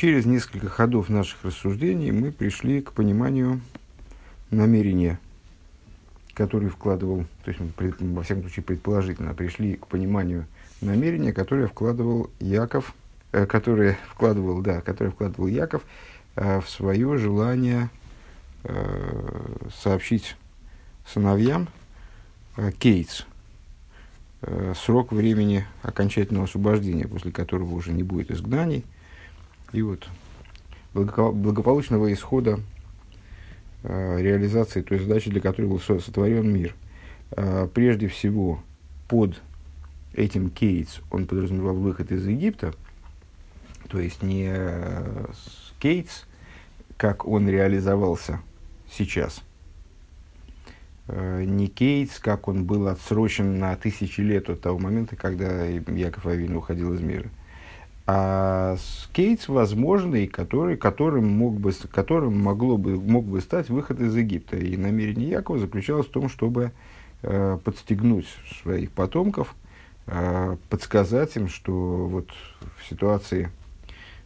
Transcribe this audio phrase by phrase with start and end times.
[0.00, 3.60] через несколько ходов наших рассуждений мы пришли к пониманию
[4.50, 5.18] намерения,
[6.32, 10.46] который вкладывал, то есть, во всяком случае, предположительно, пришли к пониманию
[10.80, 12.94] намерения, которое вкладывал Яков,
[13.32, 15.82] э, которое вкладывал, да, которое вкладывал Яков
[16.34, 17.90] э, в свое желание
[18.64, 20.34] э, сообщить
[21.06, 21.68] сыновьям
[22.56, 23.26] э, Кейтс,
[24.40, 28.86] э, срок времени окончательного освобождения, после которого уже не будет изгнаний,
[29.72, 30.08] и вот
[30.94, 32.60] благополучного исхода
[33.82, 36.74] э, реализации той задачи, для которой был сотворен мир.
[37.32, 38.62] Э, прежде всего,
[39.08, 39.40] под
[40.14, 42.74] этим Кейтс он подразумевал выход из Египта,
[43.88, 45.26] то есть не э,
[45.78, 46.24] Кейтс,
[46.96, 48.40] как он реализовался
[48.90, 49.42] сейчас,
[51.08, 56.56] не Кейтс, как он был отсрочен на тысячи лет от того момента, когда Яков Авин
[56.56, 57.30] уходил из мира–
[58.12, 58.76] а
[59.12, 64.56] Кейтс возможный, который, которым, мог бы, которым могло бы, мог бы стать выход из Египта.
[64.56, 66.72] И намерение Якова заключалось в том, чтобы
[67.22, 68.26] э, подстегнуть
[68.62, 69.54] своих потомков,
[70.06, 71.72] э, подсказать им, что
[72.08, 72.30] вот
[72.78, 73.52] в ситуации,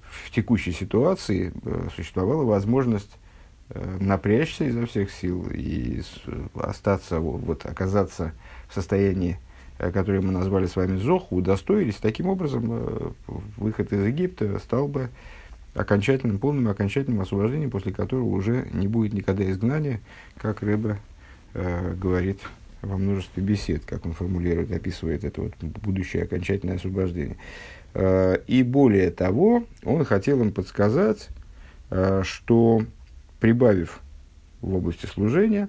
[0.02, 3.18] в текущей ситуации э, существовала возможность
[3.68, 6.00] э, напрячься изо всех сил и
[6.54, 8.32] остаться, вот, оказаться
[8.70, 9.38] в состоянии
[9.78, 11.96] которые мы назвали с вами Зоху, удостоились.
[11.96, 13.10] Таким образом, э,
[13.56, 15.10] выход из Египта стал бы
[15.74, 20.00] окончательным, полным окончательным освобождением, после которого уже не будет никогда изгнания,
[20.36, 20.98] как Рыба
[21.54, 22.40] э, говорит
[22.82, 27.36] во множестве бесед, как он формулирует, описывает это вот будущее окончательное освобождение.
[27.94, 31.28] Э, и более того, он хотел им подсказать,
[31.90, 32.84] э, что
[33.40, 34.00] прибавив
[34.60, 35.68] в области служения,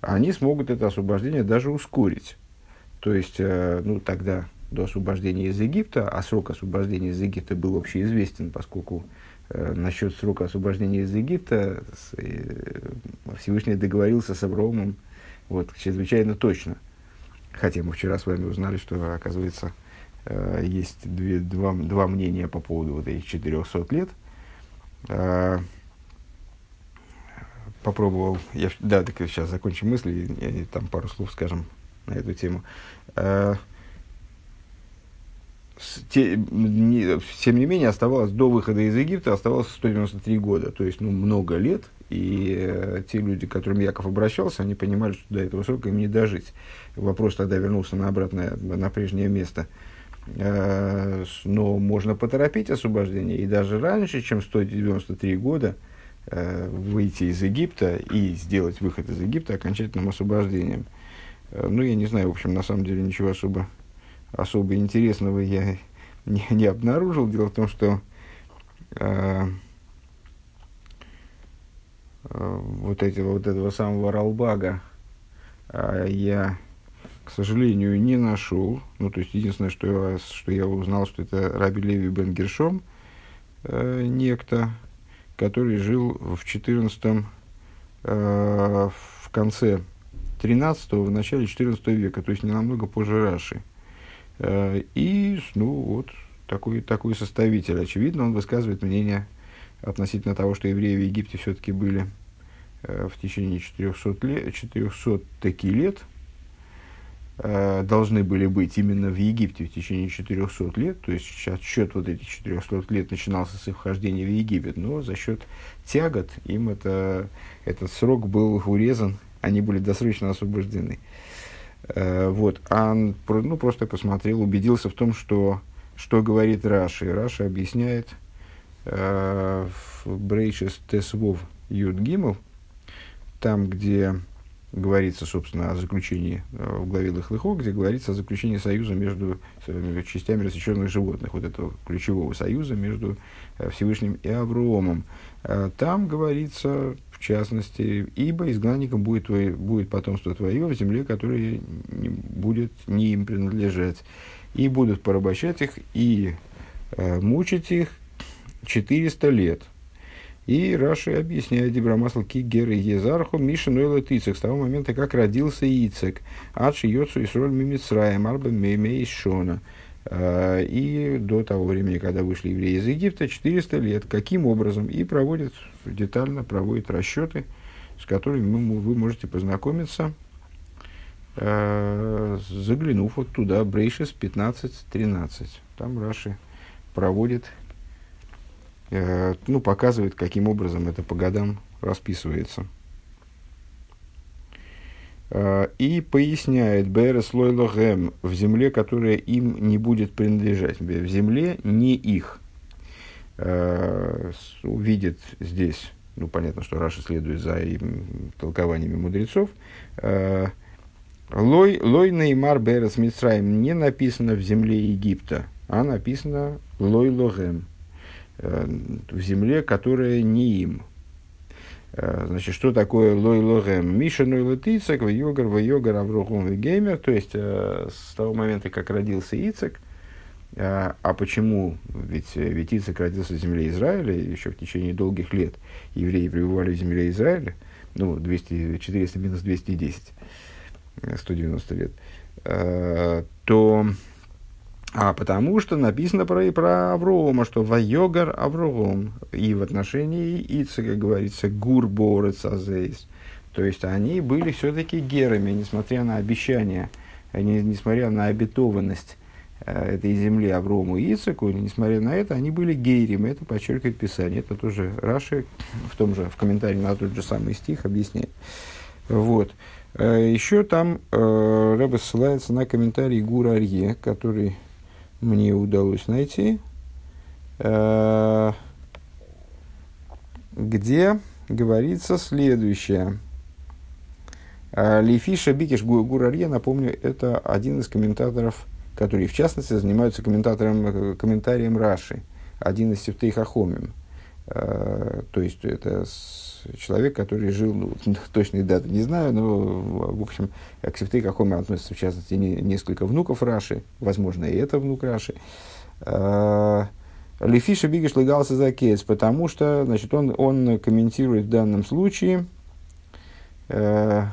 [0.00, 2.36] они смогут это освобождение даже ускорить.
[3.04, 7.76] То есть, э, ну, тогда до освобождения из Египта, а срок освобождения из Египта был
[7.76, 9.04] общеизвестен, поскольку
[9.50, 12.92] э, насчет срока освобождения из Египта с, э,
[13.38, 14.96] Всевышний договорился с Авраамом
[15.50, 16.78] вот, чрезвычайно точно.
[17.52, 19.72] Хотя мы вчера с вами узнали, что, оказывается,
[20.24, 24.08] э, есть две, два, два мнения по поводу вот этих 400 лет.
[25.10, 25.58] Э,
[27.82, 31.66] попробовал, я, да, так сейчас закончим мысли, и, и, там пару слов скажем
[32.06, 32.62] на эту тему.
[33.16, 33.54] Э,
[36.08, 41.56] тем не менее, оставалось до выхода из Египта оставалось 193 года, то есть ну, много
[41.56, 45.88] лет, и э, те люди, к которым Яков обращался, они понимали, что до этого срока
[45.88, 46.52] им не дожить.
[46.94, 49.66] Вопрос тогда вернулся на обратное, на прежнее место.
[50.36, 55.76] Э, но можно поторопить освобождение, и даже раньше, чем 193 года,
[56.26, 60.86] выйти из Египта и сделать выход из Египта окончательным освобождением.
[61.54, 63.66] Э, ну, я не знаю, в общем, на самом деле ничего особо,
[64.32, 65.76] особо интересного я
[66.26, 67.28] не, не обнаружил.
[67.28, 68.00] Дело в том, что
[68.96, 69.46] э,
[72.24, 74.82] э, вот, этого, вот этого самого Ралбага
[75.68, 76.58] э, я,
[77.24, 78.80] к сожалению, не нашел.
[78.98, 82.82] Ну, то есть, единственное, что я, что я узнал, что это Раби Леви Бен Гершом,
[83.62, 84.70] э, некто,
[85.36, 87.24] который жил в 14
[88.04, 88.90] э,
[89.22, 89.80] в конце
[90.44, 93.62] 13 в начале 14 века, то есть не намного позже Раши.
[94.38, 96.10] Э, и, ну, вот,
[96.46, 97.80] такой, такой составитель.
[97.80, 99.26] Очевидно, он высказывает мнение
[99.80, 102.10] относительно того, что евреи в Египте все-таки были
[102.82, 106.00] э, в течение 400 лет, 400 таки лет,
[107.38, 112.28] должны были быть именно в Египте в течение 400 лет, то есть отсчет вот этих
[112.28, 115.40] 400 лет начинался с их вхождения в Египет, но за счет
[115.84, 117.28] тягот им это,
[117.64, 120.98] этот срок был урезан они были досрочно освобождены.
[121.88, 122.60] Э, вот.
[122.70, 125.60] А ну, просто посмотрел, убедился в том, что,
[125.96, 127.12] что говорит Раши.
[127.12, 128.08] Раши объясняет
[128.86, 129.68] э,
[130.04, 131.96] в Брейшес Тесвов Юд
[133.40, 134.14] там, где
[134.72, 140.02] говорится, собственно, о заключении э, в главе Лыхлыхо, где говорится о заключении союза между э,
[140.06, 143.16] частями рассеченных животных, вот этого ключевого союза между
[143.70, 145.04] Всевышним и Авромом.
[145.76, 152.72] Там говорится частности, ибо изгнанником будет, твое, будет потомство твое в земле, которая не, будет
[152.86, 154.04] не им принадлежать.
[154.54, 156.34] И будут порабощать их и
[156.92, 157.88] э, мучить их
[158.66, 159.62] 400 лет.
[160.46, 166.20] И Раши объясняет Дебрамасл Кигер Езарху Миша Нойла Тицек с того момента, как родился Ицек.
[166.52, 169.62] Адши Йоцу и Сроль Мимицраем Арба Мейшона.
[169.62, 174.04] Э, и до того времени, когда вышли евреи из Египта, 400 лет.
[174.06, 174.86] Каким образом?
[174.86, 175.54] И проводит,
[175.86, 177.44] детально проводит расчеты,
[177.98, 180.12] с которыми вы можете познакомиться,
[181.36, 185.48] э, заглянув вот туда, Брейшес 15-13.
[185.76, 186.36] Там Раши
[186.94, 187.44] проводит
[188.90, 192.66] э, ну, показывает, каким образом это по годам расписывается.
[195.36, 200.78] Э, и поясняет Берес Лойлогем в земле, которая им не будет принадлежать.
[200.78, 202.38] В земле не их.
[203.36, 204.30] Э,
[204.62, 209.50] увидит здесь, ну понятно, что Раша следует за им, толкованиями мудрецов.
[209.96, 210.48] Э,
[211.32, 217.64] Лой, лой Неймар Берес Мицраим не написано в земле Египта, а написано Лой Логем,
[218.38, 220.82] в земле, которая не им.
[221.96, 223.96] Э, значит, что такое лой логем?
[223.96, 226.98] Миша ной летицек, в йогар, в йогар, аврухум, в геймер.
[226.98, 229.78] То есть, э, с того момента, как родился Ицек,
[230.56, 231.76] э, а почему?
[231.94, 235.54] Ведь, ведь Ицек родился в земле Израиля, еще в течение долгих лет
[235.94, 237.54] евреи пребывали в земле Израиля,
[237.94, 240.12] ну, 200, 400 минус 210,
[241.16, 241.92] 190 лет,
[243.44, 243.86] то
[244.94, 249.12] а потому что написано про, про Аврома, что Вайогар Авром.
[249.32, 253.08] И в отношении Ицека говорится Гурборец Азейс.
[253.52, 256.90] То есть они были все-таки герами, несмотря на обещания,
[257.32, 259.16] не, несмотря на обетованность
[259.66, 263.30] э, этой земли Аврому и Ицеку, несмотря на это, они были гейрами.
[263.30, 264.40] Это подчеркивает Писание.
[264.40, 265.44] Это тоже Раши
[265.90, 268.30] в том же, в комментарии на тот же самый стих объясняет.
[269.08, 269.50] Вот.
[269.94, 274.54] Э, Еще там э, Рэбе ссылается на комментарий Гура Арье, который
[275.24, 276.60] мне удалось найти,
[277.58, 278.52] э,
[280.52, 281.18] где
[281.48, 283.18] говорится следующее.
[284.72, 288.66] Э, Лифиша Бикиш Гурарье, напомню, это один из комментаторов,
[288.96, 292.22] который, в частности, занимается комментатором, э, комментарием Раши,
[292.60, 293.92] один из Севтей Хахомим.
[294.46, 296.04] То есть, это
[296.76, 297.92] человек, который жил, ну,
[298.32, 300.50] точной даты не знаю, но, в общем,
[300.82, 305.34] к Севтей Хахомим относится, в частности, не, несколько внуков Раши, возможно, и это внук Раши.
[307.40, 312.46] Лефиша Бигиш легался за кейс, потому что значит, он, он комментирует в данном случае
[313.68, 314.24] э,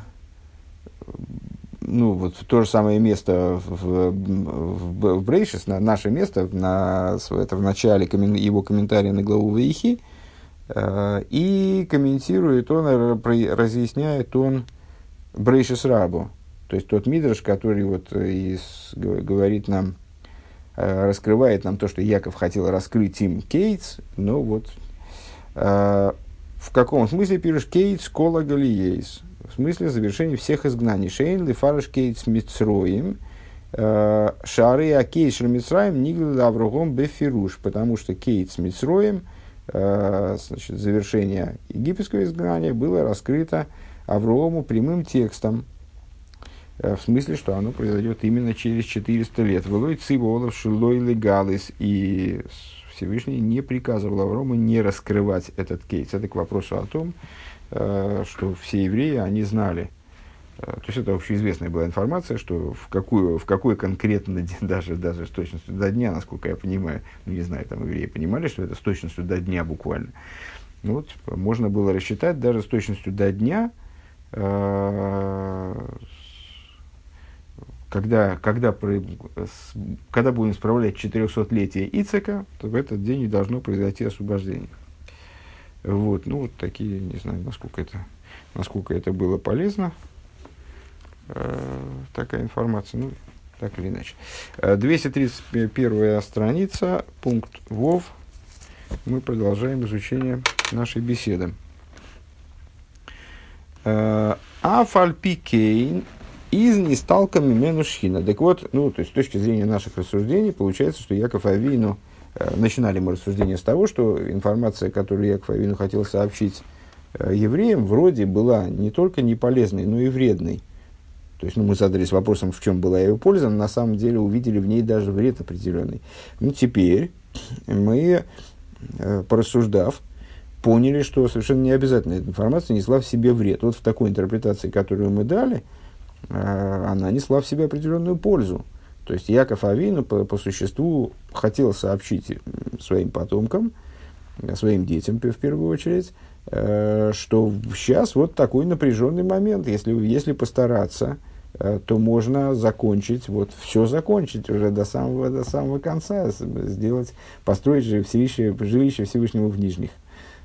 [1.92, 7.56] ну, вот то же самое место в, в, в Брейшис, на наше место, на, это
[7.56, 10.00] в начале коммен, его комментария на главу Вейхи,
[10.70, 14.66] э, и комментирует он, разъясняет он
[15.34, 16.30] Брейшис Рабу,
[16.68, 19.96] то есть тот мидрш, который вот из, говорит нам,
[20.78, 24.68] Э, раскрывает нам то, что Яков хотел раскрыть им Кейтс, но вот
[25.56, 26.12] э,
[26.56, 29.22] в каком смысле пишешь Кейтс Кола Галиейс?
[29.52, 31.10] В смысле завершения всех изгнаний.
[31.10, 33.18] Шейн Лифараш Кейтс Мицроим,
[33.74, 39.24] э, Шары Акейс Шрамицраим Нигла Аврогом Бефируш, потому что Кейтс Мицроим,
[39.68, 43.68] значит, завершение египетского изгнания было раскрыто
[44.06, 45.66] Аврому прямым текстом,
[46.82, 49.66] Э, в смысле, что оно произойдет именно через 400 лет.
[49.66, 51.72] Вылой циболов шилой легалис.
[51.80, 52.42] И
[52.94, 56.14] Всевышний не приказывал Аврому не раскрывать этот кейс.
[56.14, 57.14] Это к вопросу о том, э,
[57.72, 59.90] что все евреи, они знали,
[60.58, 65.26] э, то есть это общеизвестная была информация, что в какую, в какой конкретно, даже, даже
[65.26, 68.76] с точностью до дня, насколько я понимаю, ну не знаю, там евреи понимали, что это
[68.76, 70.12] с точностью до дня буквально.
[70.84, 73.72] Ну, вот, можно было рассчитать даже с точностью до дня,
[77.92, 78.76] когда, когда,
[80.10, 84.70] когда будем справлять 400-летие Ицека, то в этот день и должно произойти освобождение.
[85.84, 88.06] Вот, ну вот такие, не знаю, насколько это,
[88.54, 89.94] насколько это было полезно,
[91.30, 93.12] э, такая информация, ну,
[93.60, 94.16] так или иначе.
[94.58, 98.04] 231 э, страница, пункт ВОВ.
[99.06, 101.54] Мы продолжаем изучение нашей беседы.
[103.84, 106.04] Э, Афальпикейн
[106.52, 108.22] из несталками менушхина.
[108.22, 111.98] Так вот, ну, то есть с точки зрения наших рассуждений, получается, что Яков Авину,
[112.56, 116.64] начинали мы рассуждение с того, что информация, которую Яков Авину хотел сообщить
[117.14, 120.62] э, евреям, вроде была не только не полезной, но и вредной.
[121.40, 124.20] То есть, ну, мы задались вопросом, в чем была ее польза, но на самом деле
[124.20, 126.02] увидели в ней даже вред определенный.
[126.40, 127.12] Ну, теперь
[127.68, 128.24] мы,
[129.00, 130.02] э, порассуждав,
[130.62, 133.64] поняли, что совершенно не обязательно эта информация несла в себе вред.
[133.64, 135.64] Вот в такой интерпретации, которую мы дали–
[136.30, 138.64] Э, она несла в себе определенную пользу.
[139.06, 142.38] То есть Яков Авину по, по существу хотел сообщить
[142.80, 143.72] своим потомкам,
[144.56, 146.14] своим детям в первую очередь,
[146.48, 149.68] э, что сейчас вот такой напряженный момент.
[149.68, 151.18] Если, если постараться,
[151.60, 157.86] э, то можно закончить, вот все закончить уже до самого, до самого конца, сделать, построить
[157.86, 159.92] же жилище, жилище Всевышнего в Нижних,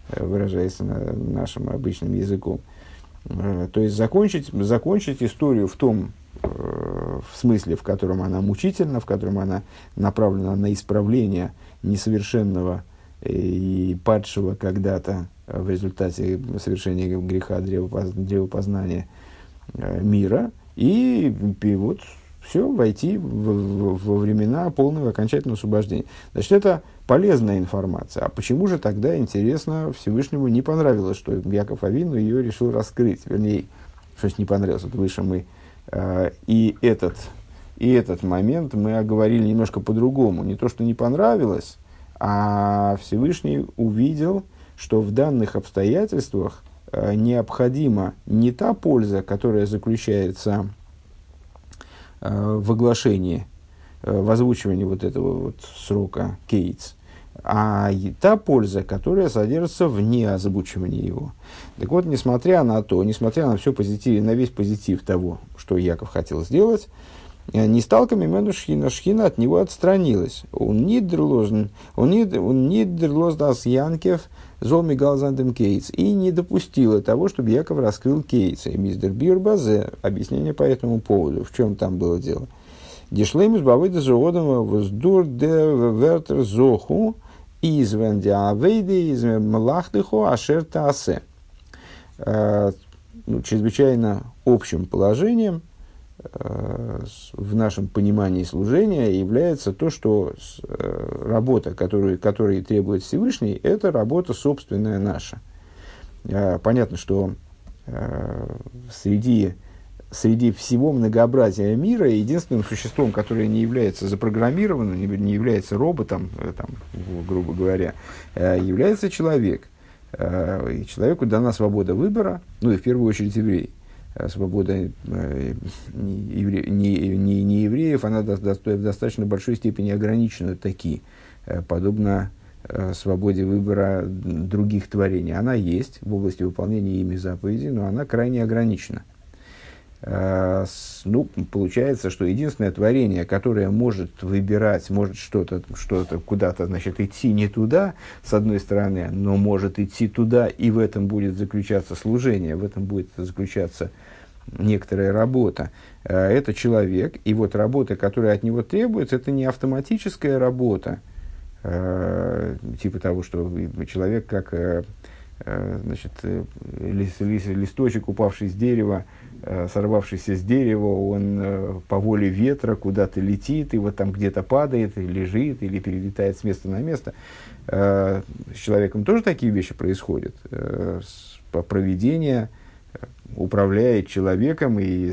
[0.09, 2.61] выражаясь на, нашим обычным языком.
[3.29, 9.01] Э, то есть закончить, закончить историю в том э, в смысле, в котором она мучительна,
[9.01, 9.63] в котором она
[9.97, 11.53] направлена на исправление
[11.83, 12.85] несовершенного
[13.23, 19.09] и падшего когда-то в результате совершения греха древопознания
[19.75, 22.01] мира, и, и вот
[22.47, 26.05] все, войти в, во времена полного окончательного освобождения.
[26.33, 28.25] Значит, это полезная информация.
[28.25, 33.23] А почему же тогда, интересно, Всевышнему не понравилось, что Яков Авину ее решил раскрыть?
[33.27, 33.65] Вернее,
[34.17, 35.45] что не понравилось, вот выше мы э,
[36.47, 37.17] и этот,
[37.77, 40.43] и этот момент мы оговорили немножко по-другому.
[40.43, 41.77] Не то, что не понравилось,
[42.19, 44.45] а Всевышний увидел,
[44.77, 50.69] что в данных обстоятельствах э, необходима не та польза, которая заключается
[52.21, 53.47] Э, в оглашении,
[54.03, 56.95] э, в озвучивании вот этого вот срока Кейтс,
[57.45, 57.91] а
[58.21, 61.33] та польза, которая содержится вне озвучивания его.
[61.79, 66.09] Так вот, несмотря на то, несмотря на все позитив, на весь позитив того, что Яков
[66.09, 66.89] хотел сделать,
[67.53, 70.45] э, не сталками Мену Шхина, Шхина от него отстранилась.
[70.53, 71.65] Он не дерлозн,
[71.95, 74.23] он не, не дерлоздас Янкев,
[74.61, 78.71] Зол Мигалзандем Кейтс, и не допустила того, чтобы Яков раскрыл Кейтса.
[78.71, 82.49] И мистер Бирбазе, объяснение по этому поводу, в чем там было дело.
[83.11, 87.15] Дешлеймус бавыда зоодом воздур де вертер зоху
[87.69, 91.23] из венди авейды из млахдыху ашер таасе.
[92.19, 95.63] Ну, чрезвычайно общим положением–
[96.33, 97.01] Э,
[97.33, 100.33] в нашем понимании служения является то, что
[100.63, 105.41] э, работа, которую, которую требует Всевышний, это работа собственная наша.
[106.25, 107.35] Э, понятно, что
[108.91, 109.55] среди,
[110.11, 116.71] среди всего многообразия мира единственным существом, которое не является запрограммированным, не является роботом, там,
[117.29, 117.95] грубо говоря,
[118.35, 119.69] является человек.
[120.15, 123.37] И человеку дана свобода выбора, ну и в первую очередь
[124.17, 125.55] Э, свобода э,
[125.93, 131.03] не, не, не, не евреев, она до, до, в достаточно большой степени ограничена таки,
[131.47, 132.31] э, подобно
[132.95, 135.33] свободе выбора других творений.
[135.33, 139.05] Она есть в области выполнения ими заповедей, но она крайне ограничена.
[140.03, 140.67] Э,
[141.05, 147.49] ну, получается, что единственное творение, которое может выбирать, может что-то, что-то куда-то, значит, идти не
[147.49, 152.65] туда, с одной стороны, но может идти туда, и в этом будет заключаться служение, в
[152.65, 153.91] этом будет заключаться
[154.59, 155.71] некоторая работа.
[156.05, 161.01] Э, это человек, и вот работа, которая от него требуется, это не автоматическая работа,
[161.63, 163.51] э, типа того, что
[163.89, 164.85] человек как
[165.45, 166.13] значит,
[166.81, 169.05] листочек, упавший с дерева,
[169.73, 174.99] сорвавшийся с дерева, он э, по воле ветра куда-то летит, и вот там где-то падает,
[174.99, 177.15] и лежит, или перелетает с места на место.
[177.69, 178.23] Э,
[178.53, 180.35] с человеком тоже такие вещи происходят.
[181.69, 182.51] Проведение
[183.35, 185.13] управляет человеком, и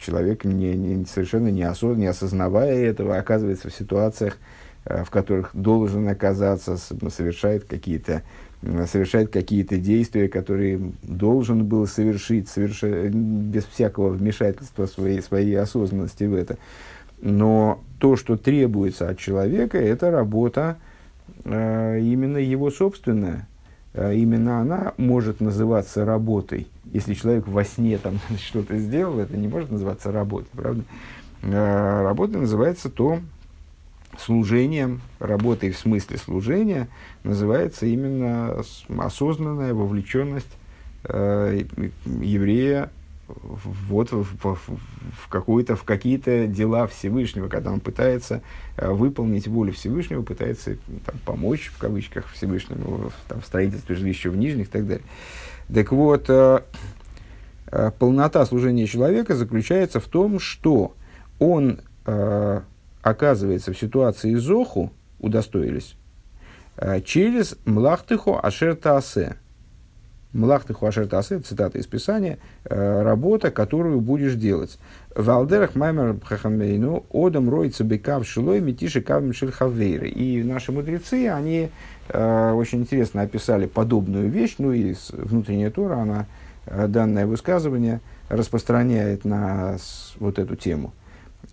[0.00, 4.38] человек не, не, совершенно не, осоз, не осознавая этого, оказывается в ситуациях,
[4.84, 8.22] в которых должен оказаться, совершает какие-то
[8.62, 12.82] совершает какие-то действия, которые должен был совершить соверш...
[12.82, 16.58] без всякого вмешательства своей, своей осознанности в это.
[17.22, 20.76] Но то, что требуется от человека, это работа
[21.44, 23.48] э, именно его собственная.
[23.92, 26.66] Э, именно она может называться работой.
[26.92, 30.82] Если человек во сне там что-то сделал, это не может называться работой, правда?
[31.42, 33.20] Э, работа называется то,
[34.18, 36.88] служением, работой в смысле служения,
[37.22, 38.62] называется именно
[38.98, 40.50] осознанная вовлеченность
[41.04, 41.62] э,
[42.20, 42.90] еврея
[43.28, 48.42] вот в, в, в, какую-то, в какие-то дела Всевышнего, когда он пытается
[48.76, 50.76] э, выполнить волю Всевышнего, пытается
[51.06, 55.04] там, помочь, в кавычках, Всевышнему там, в строительстве жилища в Нижних и так далее.
[55.72, 56.62] Так вот, э,
[57.70, 60.94] э, полнота служения человека заключается в том, что
[61.38, 62.60] он э,
[63.02, 65.96] оказывается в ситуации Зоху, удостоились,
[66.76, 69.36] э, через Млахтыху Ашер Таасе.
[70.32, 74.78] Млахтыху Ашер Таасе, цитата из Писания, э, работа, которую будешь делать.
[75.14, 80.08] Валдерах Маймер Хахамейну Одам Ройца Бекав Шилой Метиши Кавим Шельхавейры.
[80.08, 81.70] И наши мудрецы, они
[82.08, 86.26] э, очень интересно описали подобную вещь, ну и внутренняя Тора, она
[86.66, 89.76] данное высказывание распространяет на
[90.20, 90.92] вот эту тему–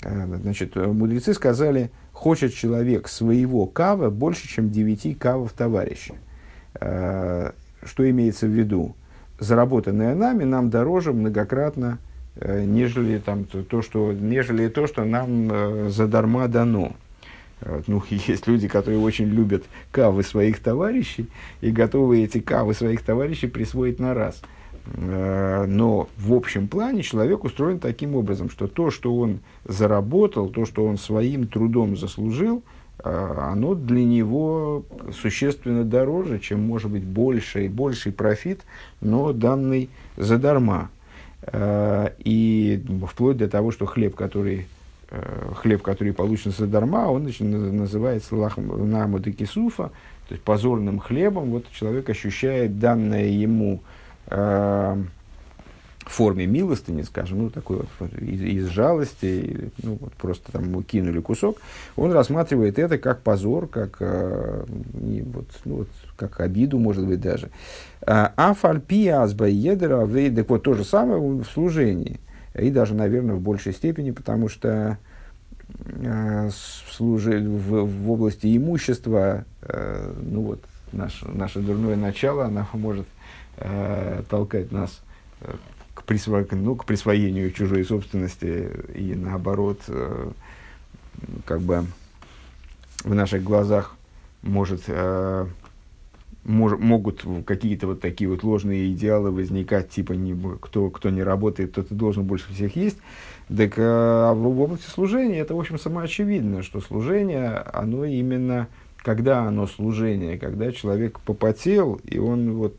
[0.01, 6.15] значит, мудрецы сказали, хочет человек своего кава больше, чем девяти кавов товарища.
[6.79, 7.51] Э,
[7.83, 8.95] что имеется в виду?
[9.39, 11.99] Заработанное нами нам дороже многократно,
[12.35, 16.93] э, нежели, там, то, что, нежели то, что нам задарма дано.
[17.87, 21.27] Ну, есть люди, которые очень любят кавы своих товарищей
[21.61, 24.56] и готовы эти кавы своих товарищей присвоить на раз– Э,
[24.95, 30.85] но в общем плане человек устроен таким образом, что то, что он заработал, то, что
[30.85, 32.63] он своим трудом заслужил,
[33.03, 38.61] оно для него существенно дороже, чем может быть больший, больший профит,
[39.01, 40.89] но данный задарма.
[41.53, 44.67] И вплоть до того, что хлеб, который
[45.55, 49.91] хлеб, который получен задарма, он значит, называется лахмамуда кисуфа,
[50.27, 51.51] то есть позорным хлебом.
[51.51, 53.81] Вот человек ощущает данное ему
[56.17, 61.19] форме милостыни, скажем, ну, такой вот из, из жалости, ну, вот просто там ему кинули
[61.19, 61.59] кусок,
[61.95, 67.21] он рассматривает это как позор, как, э, не, вот, ну, вот, как обиду, может быть,
[67.21, 67.49] даже.
[68.01, 72.19] А фальпи азба едера, так вот то же самое в служении.
[72.55, 74.97] И даже, наверное, в большей степени, потому что
[75.85, 76.49] э,
[76.89, 83.05] служи, в, в области имущества, э, ну вот, наш, наше дурное начало, оно может
[83.57, 85.01] э, толкать нас
[85.41, 85.53] э,
[85.93, 86.45] к, присво...
[86.51, 90.31] ну, к присвоению чужой собственности и наоборот, э,
[91.45, 91.85] как бы
[93.03, 93.95] в наших глазах
[94.41, 95.45] может, э,
[96.43, 101.73] мож, могут какие-то вот такие вот ложные идеалы возникать, типа не, кто, кто не работает,
[101.73, 102.97] тот и должен больше всех есть.
[103.49, 109.43] Так э, в, в области служения это, в общем, самоочевидно, что служение, оно именно, когда
[109.43, 112.77] оно служение, когда человек попотел, и он вот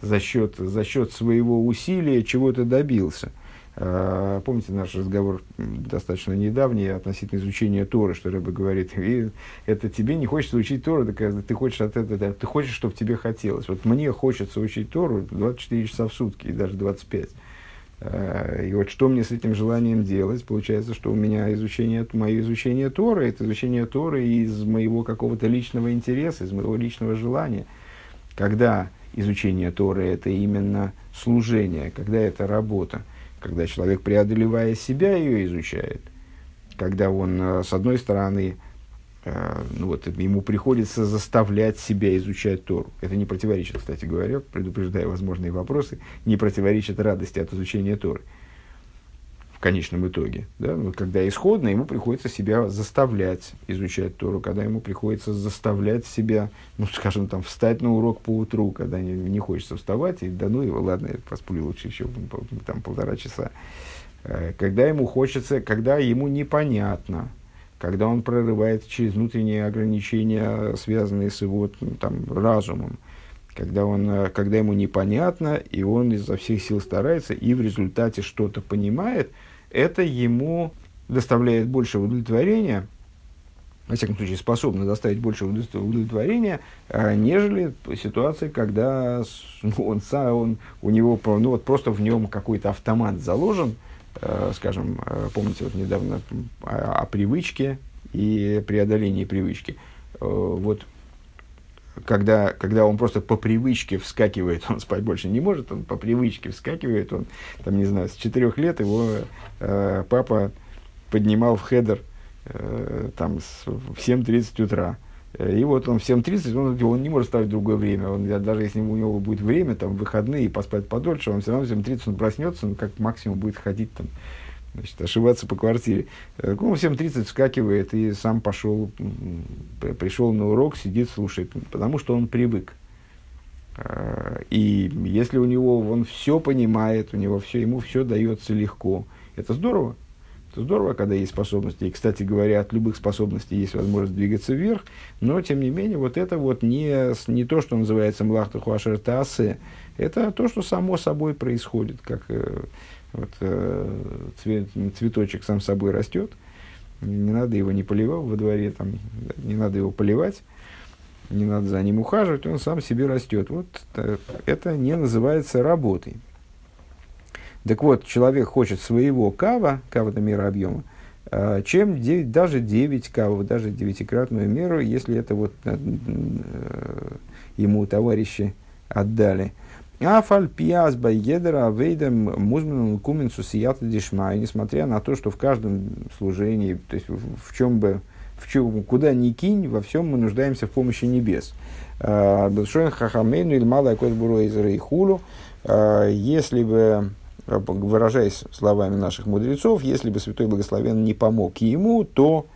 [0.00, 3.32] за счет, за счет своего усилия чего-то добился.
[3.80, 9.30] А, помните наш разговор достаточно недавний относительно изучения Торы, что Рэба говорит, и
[9.66, 12.94] это тебе не хочется учить Тору, так э, ты хочешь от этого, ты хочешь, чтобы
[12.94, 13.68] тебе хотелось.
[13.68, 17.28] Вот мне хочется учить Тору 24 часа в сутки, и даже 25.
[18.00, 20.44] А, и вот что мне с этим желанием делать?
[20.44, 25.92] Получается, что у меня изучение, мое изучение Торы, это изучение Торы из моего какого-то личного
[25.92, 27.64] интереса, из моего личного желания.
[28.34, 33.02] Когда изучение Торы– это именно служение, когда это работа,
[33.40, 36.00] когда человек, преодолевая себя, ее изучает,
[36.76, 38.56] когда он, э, с одной стороны,
[39.24, 42.90] э, ну вот, ему приходится заставлять себя изучать Тору.
[43.00, 48.22] Это не противоречит, кстати говоря, предупреждая возможные вопросы, не противоречит радости от изучения Торы
[49.58, 50.46] в конечном итоге.
[50.60, 50.76] Да?
[50.94, 57.26] Когда исходно, ему приходится себя заставлять изучать Тору, когда ему приходится заставлять себя, ну, скажем,
[57.26, 60.80] там, встать на урок по утру, когда не, не хочется вставать, и да ну его,
[60.80, 62.06] ладно, я посплю лучше еще
[62.66, 63.50] там, полтора часа.
[64.22, 67.28] Э, когда ему хочется, когда ему непонятно,
[67.80, 71.68] когда он прорывает через внутренние ограничения, связанные с его
[71.98, 72.96] там, разумом,
[73.56, 78.22] когда, он, э, когда ему непонятно, и он изо всех сил старается, и в результате
[78.22, 79.32] что-то понимает–
[79.70, 80.72] это ему
[81.08, 82.86] доставляет больше удовлетворения,
[83.88, 89.22] во всяком случае, способно доставить больше удовлетворения, а, нежели ситуация, когда
[89.62, 93.76] ну, он, он, у него ну, вот просто в нем какой-то автомат заложен,
[94.20, 96.20] э, скажем, э, помните вот недавно
[96.62, 97.78] о, о привычке
[98.12, 99.76] и преодолении привычки.
[100.20, 100.82] Э, вот
[102.04, 106.50] когда, когда он просто по привычке вскакивает, он спать больше не может, он по привычке
[106.50, 107.26] вскакивает, он,
[107.64, 109.06] там, не знаю, с четырех лет его
[109.60, 110.52] э, папа
[111.10, 112.00] поднимал в хедер
[112.46, 114.98] э, там с, в 7.30 утра.
[115.38, 118.08] И вот он в 7.30, он, он не может ставить другое время.
[118.08, 121.70] Он, даже если у него будет время, там, выходные, поспать подольше, он все равно в
[121.70, 124.06] 7.30 он проснется, он как максимум будет ходить там,
[124.74, 126.06] значит, ошиваться по квартире.
[126.38, 128.90] Э, ну, в 7.30 вскакивает и сам пошел,
[129.98, 132.74] пришел на урок, сидит, слушает, потому что он привык.
[133.76, 139.06] Э, и если у него он все понимает, у него все, ему все дается легко,
[139.36, 139.96] это здорово.
[140.50, 141.84] Это здорово, когда есть способности.
[141.84, 144.82] И, кстати говоря, от любых способностей есть возможность двигаться вверх.
[145.20, 149.58] Но, тем не менее, вот это вот не, не то, что называется млахта хуашер таасе,
[149.98, 152.64] это то, что само собой происходит, как э,
[153.12, 154.68] вот, э, цвет,
[154.98, 156.32] цветочек сам собой растет,
[157.00, 158.98] не надо его не поливать во дворе, там,
[159.38, 160.42] не надо его поливать,
[161.30, 163.50] не надо за ним ухаживать, он сам себе растет.
[163.50, 163.66] Вот
[164.46, 166.16] это не называется работой.
[167.64, 170.84] Так вот, человек хочет своего кава, кава это мера объема,
[171.30, 175.76] э, чем 9, даже 9 кавов, даже девятикратную меру, если это вот э,
[177.56, 178.54] ему товарищи
[178.88, 179.52] отдали–
[180.00, 186.74] Афаль пиас байгедера вейдем музман кумен сусията дишмай, несмотря на то, что в каждом служении,
[186.74, 188.00] то есть в, чем бы,
[188.36, 191.52] в чем, куда ни кинь, во всем мы нуждаемся в помощи небес.
[191.98, 195.20] А, Белшоин хахамейну или малая кодбуру из рейхулу,
[195.64, 197.10] а, если бы,
[197.48, 202.46] выражаясь словами наших мудрецов, если бы Святой Благословен не помог ему, то,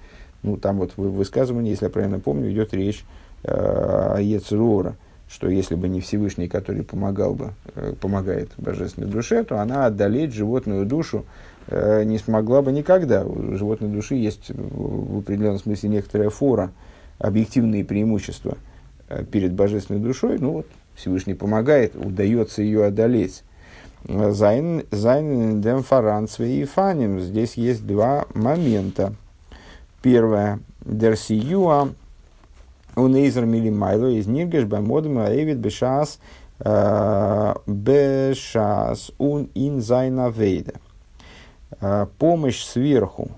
[0.45, 3.05] ну там вот в высказывании, если я правильно помню, идет речь
[3.43, 4.95] а, о Ецерора,
[5.33, 10.35] что если бы не Всевышний, который помогал бы, э, помогает божественной душе, то она одолеть
[10.35, 11.25] животную душу
[11.69, 13.25] э, не смогла бы никогда.
[13.25, 16.71] У животной души есть в определенном смысле некоторая фора,
[17.19, 18.59] объективные преимущества
[19.09, 20.37] э, перед божественной душой.
[20.39, 23.43] Ну вот, Всевышний помогает, удается ее одолеть.
[24.05, 24.83] Зайн
[25.63, 27.21] дем фаранцве и фаним.
[27.21, 29.15] Здесь есть два момента.
[30.03, 30.59] Первое.
[30.85, 31.95] Дерсиюа
[32.95, 36.19] он эйзер милимайло из ниргеш бамодом аэвид бешас
[36.61, 40.75] э, бешас ун ин зайна вейда.
[41.81, 43.31] Э, помощь сверху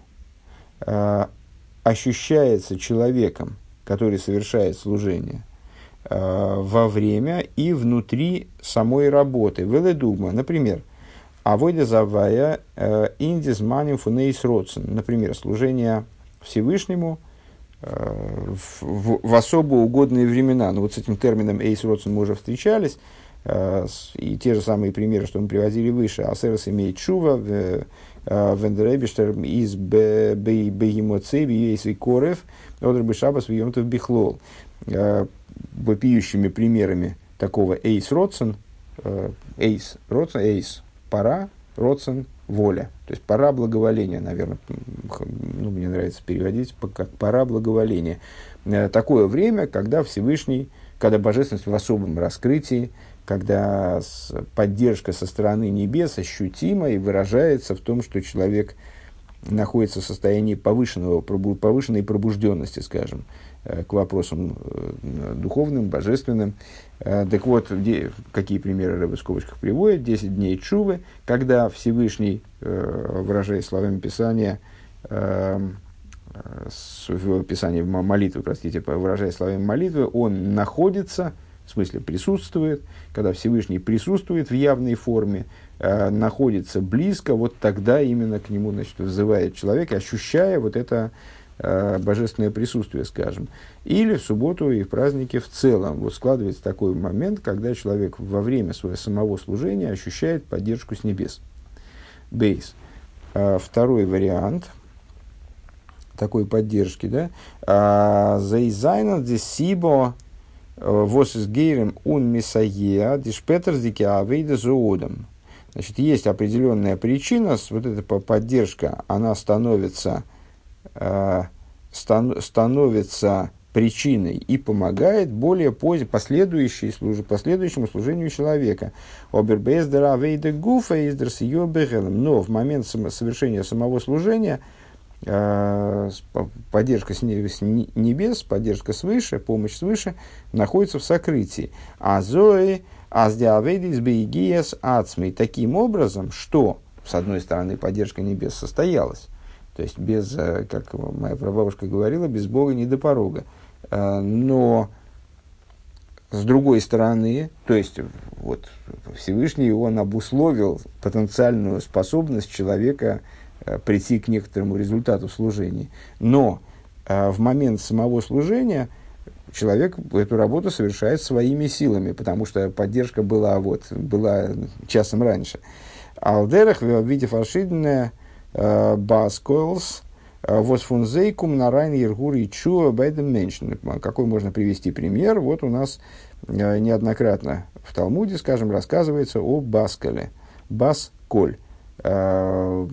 [0.81, 1.27] э,
[1.85, 5.43] ощущается человеком, который совершает служение,
[6.11, 9.63] во время и внутри самой работы.
[9.63, 10.83] Веледугма, например,
[11.45, 12.61] Авойда Завая
[13.19, 16.05] Индис Маним Фунейс Родсен, например, служение
[16.43, 17.19] Всевышнему–
[17.87, 20.73] в, в, в особо угодные времена.
[20.73, 22.99] Но вот с этим термином «эйс родсен» мы уже встречались,
[23.45, 26.23] э, и те же самые примеры, что мы приводили выше.
[26.23, 27.37] Асерас имеет чува,
[28.27, 32.45] вендеребиштер из бегемоцеви, ейс и корев,
[32.81, 34.39] одр бешабас вьемтов бихлол.
[34.87, 35.27] Э,
[35.73, 38.57] вопиющими примерами такого «эйс родсен»,
[39.03, 42.91] э, «эйс родсен», «эйс»– пора, «родсен» воля.
[43.07, 44.59] То есть пора благоволения, наверное,
[45.59, 48.19] ну, мне нравится переводить как пора благоволения.
[48.65, 52.91] Э, такое время, когда Всевышний, когда божественность в особом раскрытии,
[53.25, 54.01] когда
[54.55, 58.75] поддержка со стороны небес ощутима и выражается в том, что человек
[59.43, 63.25] находится в состоянии повышенного, повышенной пробужденности, скажем,
[63.65, 64.57] к вопросам
[65.03, 66.55] э, духовным, божественным.
[67.01, 67.73] Э, так вот,
[68.33, 70.03] какие примеры Рэбе в скобочках приводит?
[70.05, 74.61] 10 дней чувы, когда Всевышний, выражаясь словами Писания,
[77.09, 81.33] в Писании молитвы, простите, выражаясь словами молитвы, он находится,
[81.67, 85.45] в смысле присутствует, когда Всевышний присутствует в явной форме,
[85.79, 92.51] находится близко, вот тогда именно к нему значит, вызывает человек, ощущая вот это Э, божественное
[92.51, 93.49] присутствие, скажем.
[93.85, 95.99] Или в субботу и в праздники в целом.
[95.99, 101.41] Вот складывается такой момент, когда человек во время своего самого служения ощущает поддержку с небес.
[102.31, 102.75] Бейс.
[103.35, 104.71] А, второй вариант
[106.17, 107.31] такой поддержки, да,
[107.67, 110.15] а, Зайзайнан десибо
[110.77, 115.27] э, вос из гейрем ун мисаеа дишпетер авейда зоодом.
[115.73, 120.34] Значит, есть определенная причина, вот эта поддержка, она становится Э,
[121.93, 128.93] стан, становится причиной и помогает более поздней, последующей, служ, последующему служению человека.
[129.33, 134.61] Обербездера вейда гуфа Но в момент совершения самого служения
[135.27, 136.11] э,
[136.71, 140.15] поддержка с небес, поддержка свыше, помощь свыше
[140.53, 141.73] находится в сокрытии.
[141.99, 145.33] А зои аздиавейдис бейгиес ацмей.
[145.33, 149.27] Таким образом, что, с одной стороны, поддержка небес состоялась,
[149.75, 153.45] то есть без, э, как моя прабабушка говорила, без Бога не до порога.
[153.91, 154.89] Э, но
[156.31, 157.99] с другой стороны, то есть
[158.39, 158.69] вот
[159.17, 163.21] Всевышний он обусловил потенциальную способность человека
[163.65, 165.89] э, прийти к некоторому результату служения.
[166.21, 166.61] Но
[167.07, 168.89] в момент самого служения
[169.53, 174.53] человек эту работу совершает своими силами, потому что поддержка была, вот, была
[174.87, 175.61] часом раньше.
[176.17, 178.24] Алдерах, ошибленное, Э,
[178.55, 180.03] Баскойлс,
[180.43, 183.79] э, Восфунзейкум на Райн Ергур и Чуа Байден Меншин.
[184.01, 185.41] Какой можно привести пример?
[185.41, 186.01] Вот у нас
[186.47, 190.31] э, неоднократно в Талмуде, скажем, рассказывается о Баскале.
[190.71, 191.59] Басколь.
[191.97, 192.89] В,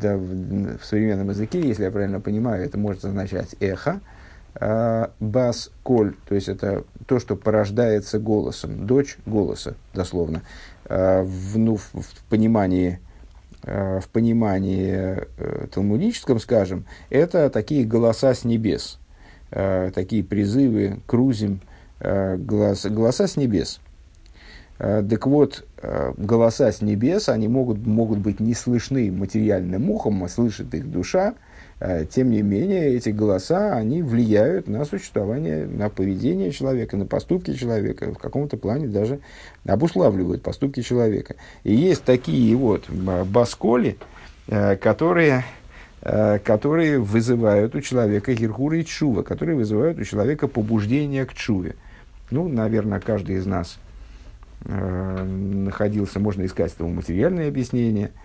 [0.00, 4.00] да, в, в современном языке, если я правильно понимаю, это может означать эхо.
[5.20, 10.42] Бас-коль, то есть это то, что порождается голосом, дочь голоса, дословно.
[10.84, 11.92] В, ну, в,
[12.28, 13.09] понимании Э,
[13.62, 18.98] в понимании э, талмудическом, скажем, это такие голоса с небес,
[19.50, 21.60] э, такие призывы крузим,
[22.00, 23.80] голос, голоса с небес.
[24.78, 25.66] Так вот,
[26.16, 31.34] голоса с небес, они могут, могут быть не слышны материальным ухом, а слышит их душа,
[31.34, 31.34] Э,
[32.10, 38.12] тем не менее, эти голоса, они влияют на существование, на поведение человека, на поступки человека,
[38.12, 39.20] в каком-то плане даже
[39.64, 41.36] обуславливают поступки человека.
[41.64, 43.96] И есть такие вот басколи,
[44.48, 45.44] э, которые,
[46.02, 51.76] э, которые вызывают у человека гирхура и чува, которые вызывают у человека побуждение к чуве.
[52.30, 53.78] Ну, наверное, каждый из нас
[54.62, 58.10] находился, можно искать этому материальное объяснение–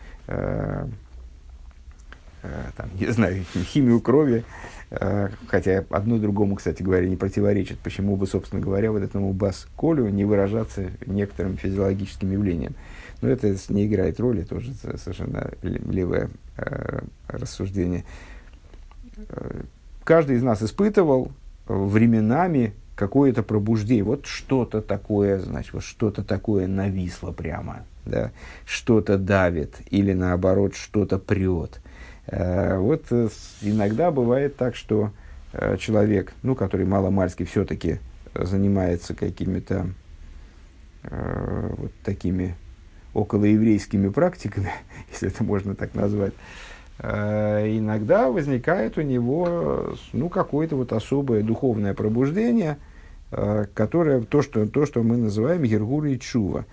[2.75, 4.43] там, не знаю, химию крови,
[4.91, 7.79] э, хотя одно другому, кстати говоря, не противоречит.
[7.79, 12.75] Почему бы, собственно говоря, вот этому бас-колю не выражаться некоторым физиологическим явлением?
[13.21, 18.03] Но это не играет роли, тоже совершенно левое э, рассуждение.
[19.29, 19.61] Э,
[20.03, 21.31] каждый из нас испытывал
[21.67, 28.31] временами какое-то пробуждение, вот что-то такое, значит, вот что-то такое нависло прямо, да,
[28.65, 31.81] что-то давит или наоборот что-то прет.
[32.27, 33.29] Э, вот э,
[33.61, 35.11] иногда бывает так, что
[35.53, 37.99] э, человек, ну, который маломальски все-таки
[38.33, 39.87] занимается какими-то
[41.07, 42.55] вот такими
[43.13, 44.71] околоеврейскими практиками,
[45.11, 46.33] если это можно так назвать,
[46.99, 52.79] иногда возникает у него ну, какое-то вот особое духовное пробуждение,
[53.29, 56.65] которое то, что, то, что мы называем Гергура и Чува,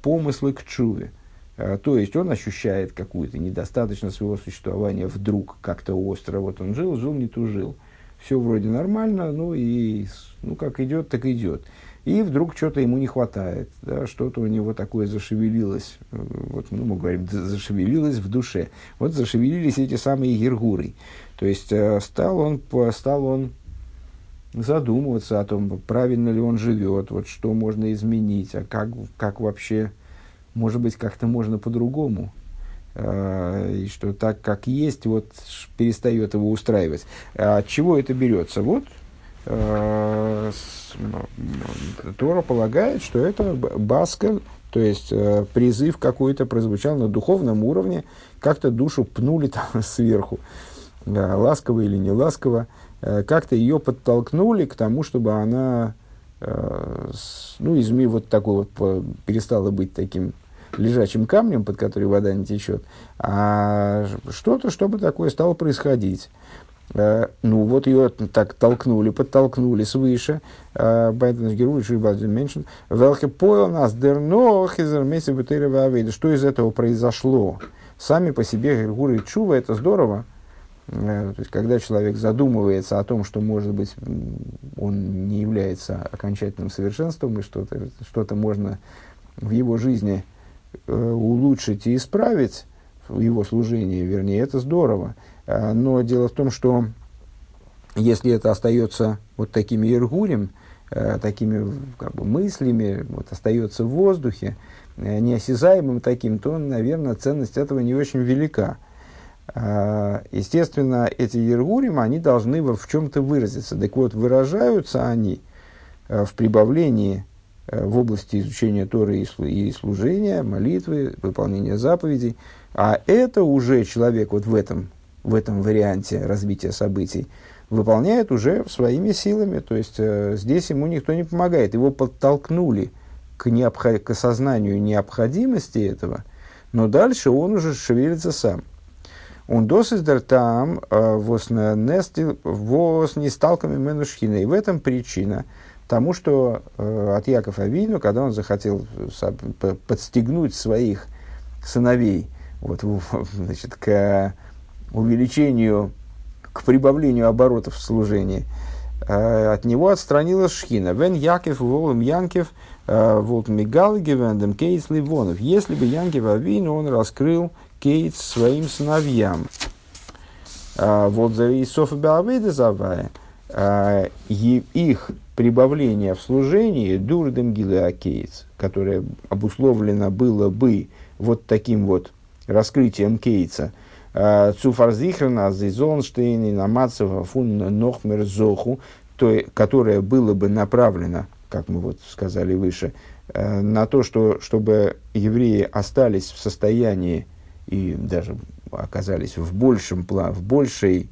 [0.00, 1.12] помыслы к Чуве.
[1.56, 6.40] То есть он ощущает какую-то недостаточность своего существования вдруг как-то остро.
[6.40, 7.76] Вот он жил, жил, не тужил.
[8.18, 10.06] Все вроде нормально, ну и
[10.42, 11.62] ну как идет, так идет.
[12.04, 16.84] И вдруг что-то ему не хватает, да, что-то у него такое зашевелилось, э, вот, ну,
[16.84, 18.68] мы говорим, зашевелилось в душе.
[18.98, 20.92] Вот зашевелились эти самые гергуры.
[21.38, 22.60] То есть э, стал он,
[22.92, 23.52] стал он
[24.52, 29.90] задумываться о том, правильно ли он живет, вот что можно изменить, а как, как вообще
[30.54, 32.32] может быть, как-то можно по-другому.
[32.94, 35.26] Э, и что так, как есть, вот
[35.76, 37.04] перестает его устраивать.
[37.34, 38.62] А от чего это берется?
[38.62, 38.84] Вот
[39.46, 40.52] э,
[42.16, 44.40] Тора полагает, что это баска,
[44.70, 48.04] то есть э, призыв какой-то прозвучал на духовном уровне,
[48.38, 50.38] как-то душу пнули там сверху,
[51.04, 52.68] ласково или не ласково,
[53.00, 55.94] как-то ее подтолкнули к тому, чтобы она
[56.40, 60.32] ну, изми вот такой вот перестала быть таким
[60.78, 62.84] лежачим камнем, под который вода не течет,
[63.18, 66.30] а что-то, чтобы такое стало происходить.
[66.92, 70.42] Uh, ну, вот ее так толкнули, подтолкнули свыше.
[70.74, 72.66] Байден Геруич и Байден Меншин.
[72.90, 74.92] Велке поел нас дернох из
[76.12, 77.58] Что из этого произошло?
[77.96, 80.24] Сами по себе Гергура и Чува, это здорово.
[80.88, 83.94] Uh, то есть, когда человек задумывается о том, что, может быть,
[84.76, 88.78] он не является окончательным совершенством, и что-то что можно
[89.38, 90.33] в его жизни Э,
[90.86, 92.66] улучшить и исправить
[93.08, 95.14] его служение, вернее, это здорово.
[95.46, 96.86] А, но дело в том, что
[97.96, 100.50] если это остается вот такими иргурем,
[100.90, 104.56] э, такими как бы, мыслями, вот, остается в воздухе,
[104.96, 108.78] э, неосязаемым таким, то, наверное, ценность этого не очень велика.
[109.54, 113.78] Естественно, эти иргурим, они должны в чем-то выразиться.
[113.78, 115.42] Так вот, выражаются они
[116.08, 117.33] в прибавлении Э,
[117.70, 122.36] в области изучения Торы и служения, молитвы, выполнения заповедей.
[122.74, 124.90] А это уже человек вот в этом,
[125.22, 127.26] в этом варианте развития событий
[127.70, 129.60] выполняет уже своими силами.
[129.60, 131.74] То есть э, здесь ему никто не помогает.
[131.74, 132.92] Его подтолкнули
[133.36, 134.00] к, необход...
[134.00, 136.24] к осознанию необходимости этого,
[136.72, 138.62] но дальше он уже шевелится сам.
[139.46, 144.42] Он досиздер там э, вос не сталками менушхина.
[144.42, 145.46] И в этом причина–
[145.88, 148.86] тому, что э, от Якова Авину, когда он захотел
[149.86, 151.06] подстегнуть своих
[151.64, 152.28] сыновей
[152.60, 152.82] вот,
[153.32, 154.34] значит, к
[154.92, 155.92] увеличению,
[156.52, 158.46] к прибавлению оборотов в служении,
[159.06, 160.92] э, от него отстранилась Шхина.
[160.92, 162.52] Вен Яков волом Янкев
[162.86, 165.40] э, волт Мигал Гевендем Кейтс Ливонов.
[165.40, 169.46] Если бы Янкев Авину он раскрыл Кейтс своим сыновьям.
[170.76, 173.10] Э, вот за Исоф Беаведа Завая–
[174.28, 182.12] их прибавление в служении дурдем гилеакейц, которое обусловлено было бы вот таким вот
[182.46, 183.72] раскрытием кейца,
[184.12, 188.78] Цуфарзихрана, Зизонштейн и Намацева фун Нохмер Зоху,
[189.16, 192.92] то, которое было бы направлено, как мы вот сказали выше,
[193.32, 197.26] а, на то, что, чтобы евреи остались в состоянии
[197.66, 198.36] и даже
[198.70, 201.08] оказались в, большем, в большей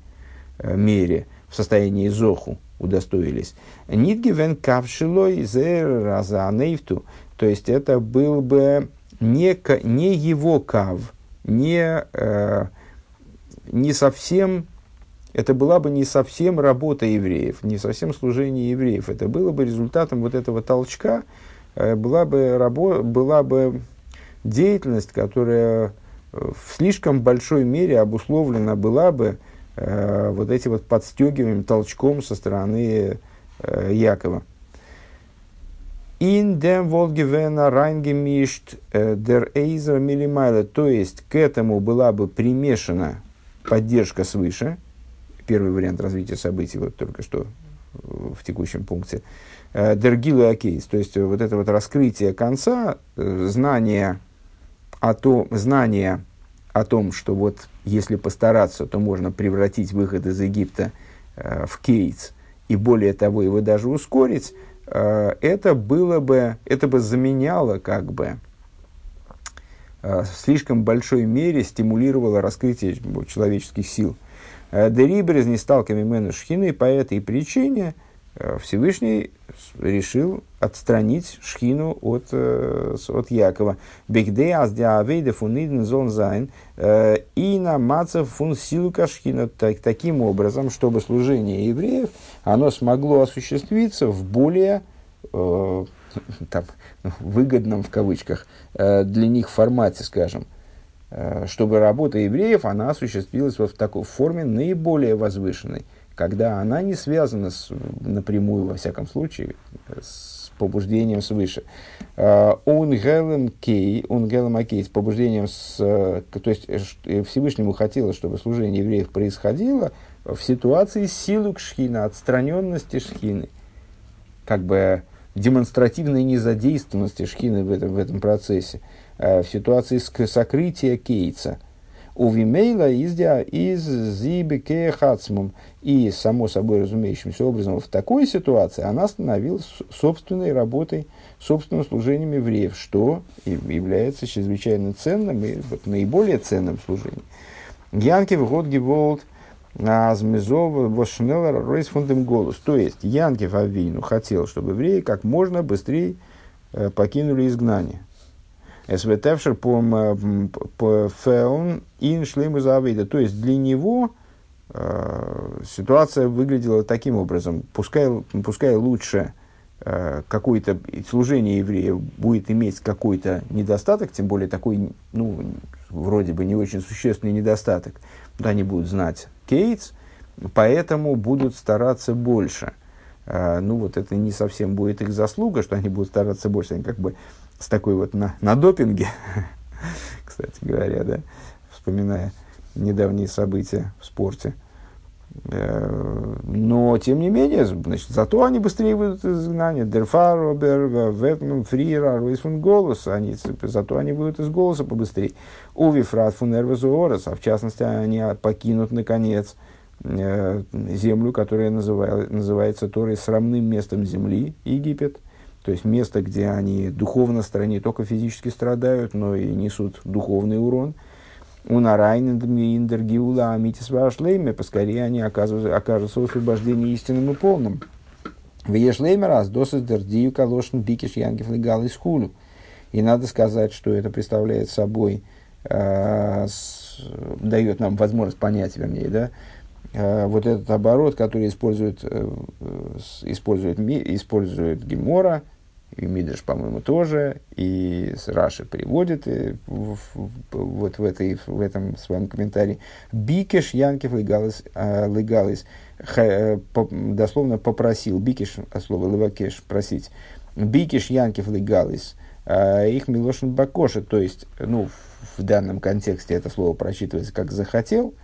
[0.62, 3.54] мере– в состоянии зоху удостоились.
[3.88, 7.04] Нидгивен кавшилой зе разанейфту.
[7.36, 8.88] То есть это был бы
[9.20, 11.00] не, не его кав,
[11.44, 12.66] не, э,
[13.70, 14.66] не совсем,
[15.32, 19.08] это была бы не совсем работа евреев, не совсем служение евреев.
[19.08, 21.22] Это было бы результатом вот этого толчка,
[21.74, 23.80] э, была, бы рабо, была бы
[24.44, 25.92] деятельность, которая
[26.32, 29.38] в слишком большой мере обусловлена была бы
[29.76, 33.18] э, вот эти вот подстегиванием, толчком со стороны
[33.58, 34.42] э, Якова.
[36.20, 43.20] In dem Волгевена райнгемишт дер эйзер милимайла, то есть к этому была бы примешана
[43.68, 44.76] поддержка свыше,
[45.48, 47.46] первый вариант развития событий, вот только что
[47.92, 49.22] в текущем пункте,
[49.74, 54.20] Дергилы Акейс, то есть вот это вот раскрытие конца, знание
[55.00, 56.24] о том, знание
[56.72, 60.92] о том, что вот если постараться, то можно превратить выход из Египта
[61.36, 62.30] э, в кейтс,
[62.68, 64.54] и более того, его даже ускорить,
[64.86, 68.38] э, это было бы, это бы заменяло как бы
[70.02, 74.16] э, в слишком большой мере стимулировало раскрытие человеческих сил.
[74.70, 77.94] Э, Дериберез не сталками мену шхины, по этой причине
[78.36, 79.30] э, Всевышний
[79.78, 83.76] решил отстранить Шхину от, э, от Якова.
[84.08, 89.48] Бигде аз диавейде фуниден зон зайн э, и на мацев фун силука Шхина.
[89.48, 92.10] Так, таким образом, чтобы служение евреев,
[92.44, 94.82] оно смогло осуществиться в более
[95.32, 95.84] э,
[96.50, 96.64] там,
[97.20, 100.46] выгодном в кавычках э, для них формате, скажем,
[101.44, 105.84] чтобы работа евреев, она осуществилась вот в такой форме наиболее возвышенной,
[106.22, 109.56] когда она не связана с, напрямую, во всяком случае,
[110.00, 111.64] с побуждением свыше.
[112.16, 115.78] Унгелем кей, унгелем акей, с побуждением с...
[115.78, 119.90] То есть э, Всевышнему хотелось, чтобы служение евреев происходило
[120.24, 123.48] в ситуации силу к шхина, отстраненности шхины.
[124.46, 125.02] Как бы
[125.34, 128.80] демонстративной незадействованности шхины в этом, в этом процессе.
[129.18, 131.58] Э, в ситуации сокрытия кейца–
[132.14, 135.52] у Вимейла издя из Зибеке Хацмум.
[135.80, 141.06] И, само собой разумеющимся образом, в такой ситуации она становилась собственной работой,
[141.40, 147.24] собственным служением евреев, что является чрезвычайно ценным и вот, наиболее ценным служением.
[147.92, 149.22] Янки в год Геволд
[149.78, 152.56] Азмезов Вошнеллер Ройс фундем голос.
[152.56, 156.14] То есть Янкев Авину хотел, чтобы евреи как можно быстрее
[156.72, 158.00] э, покинули изгнание.
[158.94, 163.06] Эсветевшер по феун ин шлейму завида.
[163.06, 164.10] То есть для него
[164.68, 167.62] э, ситуация выглядела таким образом.
[167.72, 168.10] Пускай,
[168.44, 169.32] пускай лучше
[169.80, 170.78] э, какое-то
[171.08, 175.42] служение евреев будет иметь какой-то недостаток, тем более такой, ну,
[175.88, 177.94] вроде бы не очень существенный недостаток.
[178.38, 179.92] Да, они будут знать Кейтс,
[180.52, 182.74] поэтому будут стараться больше.
[183.24, 186.74] Э, ну, вот это не совсем будет их заслуга, что они будут стараться больше.
[186.74, 187.14] Они как бы
[187.62, 189.08] с такой вот на, на допинге,
[190.24, 191.18] кстати говоря, да,
[191.70, 192.32] вспоминая
[192.74, 194.54] недавние события в спорте.
[195.44, 199.84] Э, но, тем не менее, значит, зато они быстрее выйдут из изгнания.
[199.84, 203.06] Дерфаробер, Ветман, Фрира, Руисфун голос.
[203.06, 205.32] Они, зато они выйдут из голоса побыстрее.
[205.74, 209.54] Уви фрат а в частности, они покинут, наконец,
[210.02, 215.18] э, землю, которая называется Торой срамным местом земли, Египет–
[215.62, 220.94] то есть место, где они духовно стороне только физически страдают, но и несут духовный урон.
[221.68, 227.80] У Нарайнендергиула Амитис Вашлейме, поскорее они окажутся, в освобождении истинным и полным.
[228.64, 232.32] В Ешлейме раз досыс дердию калошн бикиш янгев легал из хулю.
[232.90, 235.22] И надо сказать, что это представляет собой,
[235.64, 237.00] э, с,
[237.40, 239.30] дает нам возможность понять, вернее, да,
[239.94, 242.28] э, вот этот оборот, который использует, э,
[243.22, 245.42] использует, использует Гемора,
[245.96, 251.96] и Мидриш, по-моему, тоже, и Раши переводит и в, в, вот в, этой, в этом
[251.96, 252.78] своем комментарии.
[253.12, 255.64] Бикеш Янкев легалис, легалис
[256.16, 256.58] э,
[256.90, 260.10] дословно попросил, Бикеш, а слово левакеш, просить,
[260.56, 264.88] Бикеш Янкев легалис, а их Милошин Бакоша, то есть, ну,
[265.36, 268.14] в данном контексте это слово прочитывается как «захотел»,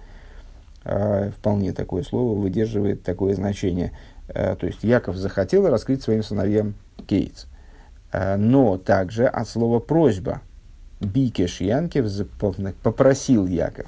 [0.85, 3.93] а, вполне такое слово выдерживает такое значение.
[4.29, 6.75] А, то есть Яков захотел раскрыть своим сыновьям
[7.07, 7.47] Кейтс.
[8.13, 10.41] Э, но также от слова просьба.
[11.01, 12.07] Бикеш Янкев
[12.83, 13.87] попросил Яков.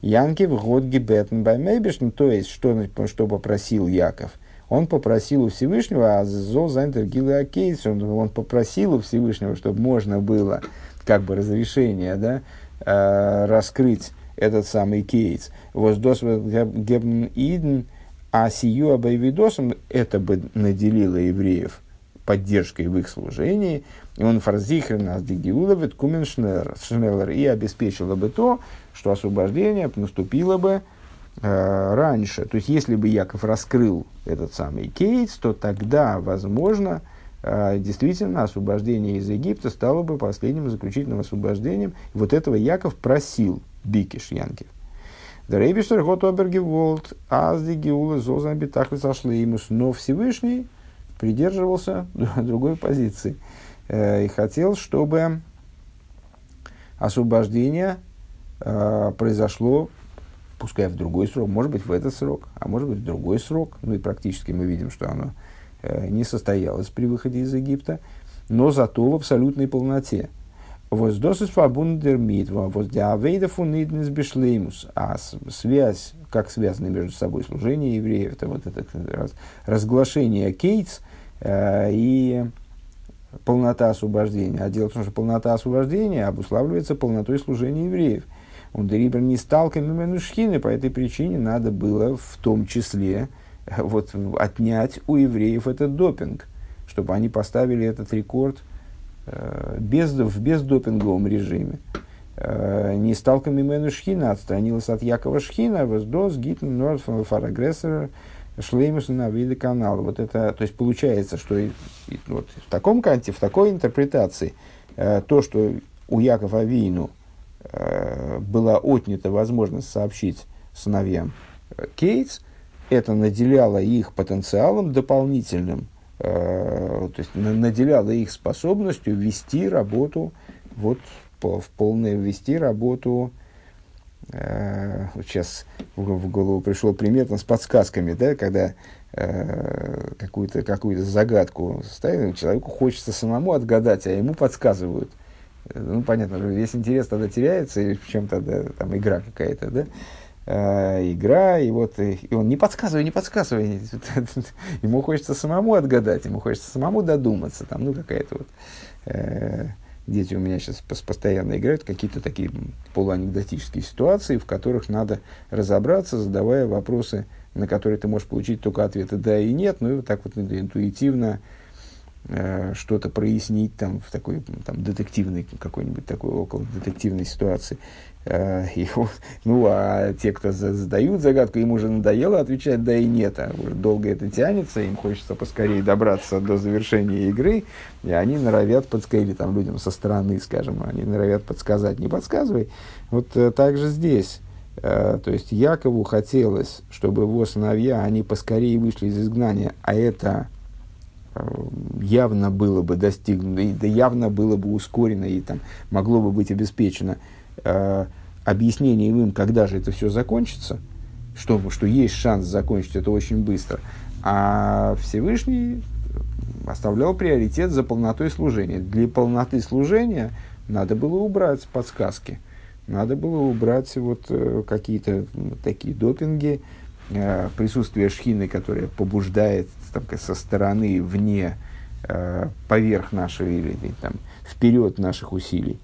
[0.00, 4.32] Янкев год гибетн баймейбешн, то есть, что, что попросил Яков?
[4.68, 10.20] Он попросил у Всевышнего, а зол зайнтер гилеакейс, он, он попросил у Всевышнего, чтобы можно
[10.20, 10.62] было,
[11.04, 12.42] как бы разрешение, да,
[12.80, 15.50] э, раскрыть этот самый кейс.
[15.74, 17.86] Воздос гебн иден,
[18.30, 21.82] а сию обойвидосом, это бы наделило евреев
[22.24, 23.84] поддержкой в их служении,
[24.16, 28.60] и он фарзихер нас дигиуловит кумен шнеллер, и обеспечило бы то,
[28.94, 30.82] что освобождение наступило бы
[31.40, 32.44] э, раньше.
[32.44, 37.02] То есть, если бы Яков раскрыл этот самый кейс, то тогда, возможно,
[37.42, 41.94] э, действительно освобождение из Египта стало бы последним заключительным освобождением.
[42.14, 44.68] Вот этого Яков просил Бикиш Янкев.
[45.48, 50.66] Дрейбиштер гот обергеволт, азди геула зозан битахли сошли ему, но Всевышний
[51.22, 52.06] придерживался
[52.36, 53.36] другой позиции
[53.86, 55.40] э, и хотел, чтобы
[56.98, 57.98] освобождение
[58.58, 59.88] э, произошло
[60.58, 63.78] пускай в другой срок, может быть, в этот срок, а может быть, в другой срок.
[63.82, 65.32] Ну и практически мы видим, что оно
[65.82, 68.00] э, не состоялось при выходе из Египта,
[68.48, 70.28] но зато в абсолютной полноте.
[74.94, 75.16] А
[75.48, 79.32] связь, как связаны между собой служение евреев, это вот это раз,
[79.66, 81.00] разглашение кейтс
[81.44, 82.44] и
[83.44, 84.60] полнота освобождения.
[84.60, 88.24] А дело в том, что полнота освобождения обуславливается полнотой служения евреев.
[88.72, 93.28] Он Дерибер не сталкиваем шхины, по этой причине надо было в том числе
[93.66, 96.46] э, вот, отнять у евреев этот допинг,
[96.86, 98.62] чтобы они поставили этот рекорд
[99.26, 101.78] э, без, в бездопинговом режиме.
[102.36, 108.08] Э, не сталками Мену Шхина, отстранилась от Якова Шхина, воздос, гитн, норд, фарагрессор,
[108.58, 110.00] шлеймуса на виды канала.
[110.02, 111.70] Вот это, то есть получается, что и,
[112.08, 114.54] и, вот, в таком канте, в такой интерпретации,
[114.96, 115.74] э, то, что
[116.08, 117.10] у Якова Авину–
[117.70, 121.32] Э, была отнята возможность сообщить сыновьям
[121.76, 122.40] э, Кейтс,
[122.90, 125.86] это наделяло их потенциалом дополнительным,
[126.18, 130.32] э, то есть наделяло их способностью вести работу,
[130.76, 130.98] вот
[131.40, 133.30] в полное вести работу,
[134.30, 135.66] сейчас
[135.96, 138.74] в голову пришло примерно с подсказками, да, когда
[139.12, 145.10] какую-то какую загадку ставим, человеку хочется самому отгадать, а ему подсказывают–
[145.74, 149.86] ну, понятно, весь интерес тогда теряется, и в чем тогда там игра какая-то, да?
[150.44, 153.80] Э, игра, и вот и, и он не подсказывай, не подсказывай.
[154.82, 157.64] ему хочется самому отгадать, ему хочется самому додуматься.
[157.64, 158.48] Там, ну, какая-то вот
[159.06, 159.68] э,
[160.06, 162.50] дети у меня сейчас постоянно играют какие-то такие
[162.94, 169.16] полуанекдотические ситуации, в которых надо разобраться, задавая вопросы, на которые ты можешь получить только ответы
[169.16, 171.40] да и нет, ну и вот так вот интуитивно
[172.28, 177.78] Э, что-то прояснить там в такой там, детективной какой-нибудь такой около детективной ситуации.
[178.24, 178.88] Э, и,
[179.44, 183.74] ну, а те, кто задают загадку, им уже надоело отвечать да и нет, а уже
[183.74, 187.64] долго это тянется, им хочется поскорее добраться до завершения игры,
[188.04, 192.68] и они норовят подсказать, там людям со стороны, скажем, они норовят подсказать, не подсказывай.
[193.10, 194.40] Вот э, так же здесь.
[194.80, 200.46] то есть Якову хотелось, чтобы его сыновья, они поскорее вышли из изгнания, а это
[202.00, 205.60] явно было бы достигнуто, явно было бы ускорено и там
[205.90, 207.16] могло бы быть обеспечено
[207.64, 208.06] э,
[208.44, 210.78] объяснением им, когда же это все закончится,
[211.36, 213.80] что, что есть шанс закончить это очень быстро.
[214.22, 215.82] А Всевышний
[216.66, 218.78] оставлял приоритет за полнотой служения.
[218.78, 220.30] Для полноты служения
[220.68, 222.38] надо было убрать подсказки,
[222.86, 225.26] надо было убрать вот э, какие-то
[225.64, 226.60] такие допинги,
[227.10, 231.56] э, присутствие шхины, которое побуждает там, со стороны, вне,
[232.08, 234.14] э, поверх нашего или там,
[234.44, 235.78] вперед наших усилий.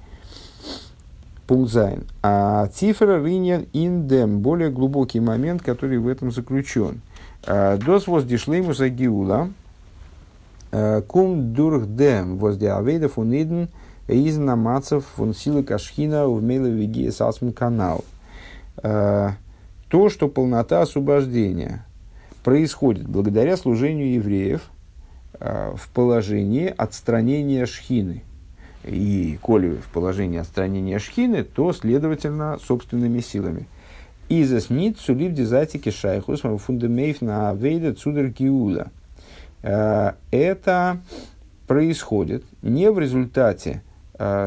[1.47, 2.05] פועל זיין.
[2.23, 7.01] א טיפערער ענין אין דעם, более глубокий момент, который в этом заключен.
[7.47, 9.51] Э, Дос за гиула,
[10.73, 13.69] э, кум дурхдем возде авейда фуниден
[14.07, 18.05] из намацев фун силы кашхина в мейловиге салсмин канал.
[18.81, 21.85] То, что полнота освобождения–
[22.43, 24.62] происходит благодаря служению евреев
[25.41, 28.22] э, в положении отстранения шхины.
[28.84, 33.66] И коли в положении отстранения шхины, то, следовательно, собственными силами.
[34.28, 38.89] Изас нит сулив дизатики шайхус фундамейф на вейда цудер гиула.
[39.62, 41.01] Э, это
[41.66, 43.82] происходит не в результате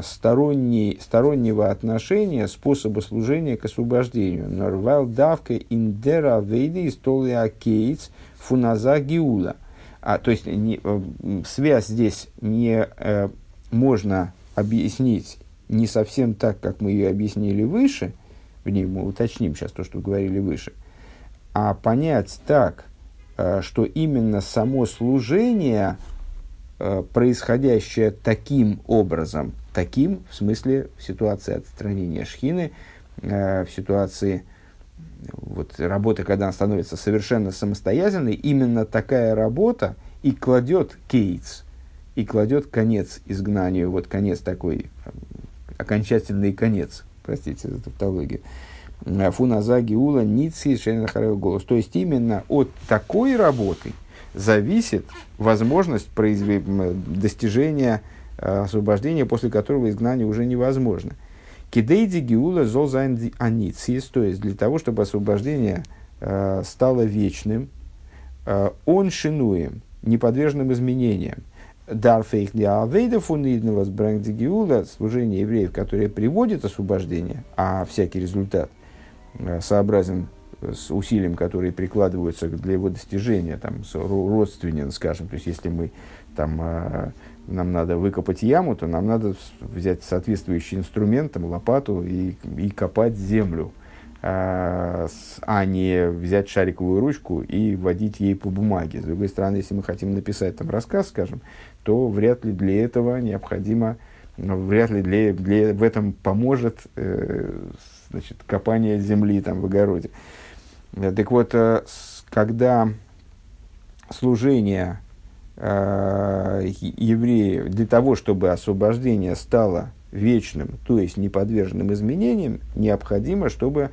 [0.03, 4.49] сторонней, стороннего отношения способа служения к освобождению.
[4.49, 9.55] Норвал давка индера вейди истолия кейтс фуназа гиула.
[10.01, 11.01] А, то есть не, э,
[11.45, 13.29] связь здесь не э,
[13.69, 15.37] можно объяснить
[15.69, 18.11] не совсем так, как мы ее объяснили выше,
[18.63, 20.73] в ней мы уточним сейчас то, что говорили выше,
[21.53, 22.85] а понять так,
[23.37, 25.97] э, что именно само служение,
[26.79, 32.71] э, происходящее таким образом, таким, в смысле, в ситуации отстранения шхины,
[33.21, 34.43] э, в ситуации
[35.33, 41.63] вот, работы, когда она становится совершенно самостоятельной, именно такая работа и кладет кейтс,
[42.15, 44.87] и кладет конец изгнанию, вот конец такой,
[45.77, 48.41] окончательный конец, простите за тавтологию.
[49.05, 51.63] Э, Фуназа Гиула Ници Шенахарев голос.
[51.63, 53.93] То есть именно от такой работы
[54.33, 55.05] зависит
[55.37, 56.61] возможность произве-
[57.05, 58.01] достижения
[58.41, 61.11] освобождение, после которого изгнание уже невозможно.
[61.69, 65.83] Кидейди гиула золзайн аницис, то есть для того, чтобы освобождение
[66.19, 67.69] э, стало вечным,
[68.45, 71.39] э, он шинуем, неподверженным изменениям.
[71.87, 78.69] Дарфейх для авейда фунидного сбрангди гиула, служение евреев, которое приводит освобождение, а всякий результат
[79.61, 80.27] сообразен
[80.61, 85.27] с усилием, которые прикладываются для его достижения, там, родственен, скажем.
[85.27, 85.91] То есть, если мы
[86.35, 87.11] там, э,
[87.47, 93.15] нам надо выкопать яму, то нам надо взять соответствующий инструмент, там, лопату и, и копать
[93.15, 93.71] землю,
[94.21, 95.07] э,
[95.41, 99.01] а не взять шариковую ручку и водить ей по бумаге.
[99.01, 101.41] С другой стороны, если мы хотим написать там рассказ, скажем,
[101.83, 103.97] то вряд ли для этого необходимо,
[104.37, 107.51] вряд ли для, для, в этом поможет э,
[108.11, 110.09] значит, копание земли там в огороде.
[110.93, 111.81] Э, так вот, э,
[112.29, 112.89] когда
[114.09, 114.99] служение
[115.61, 123.91] евреев для того, чтобы освобождение стало вечным, то есть неподверженным изменениям, необходимо, чтобы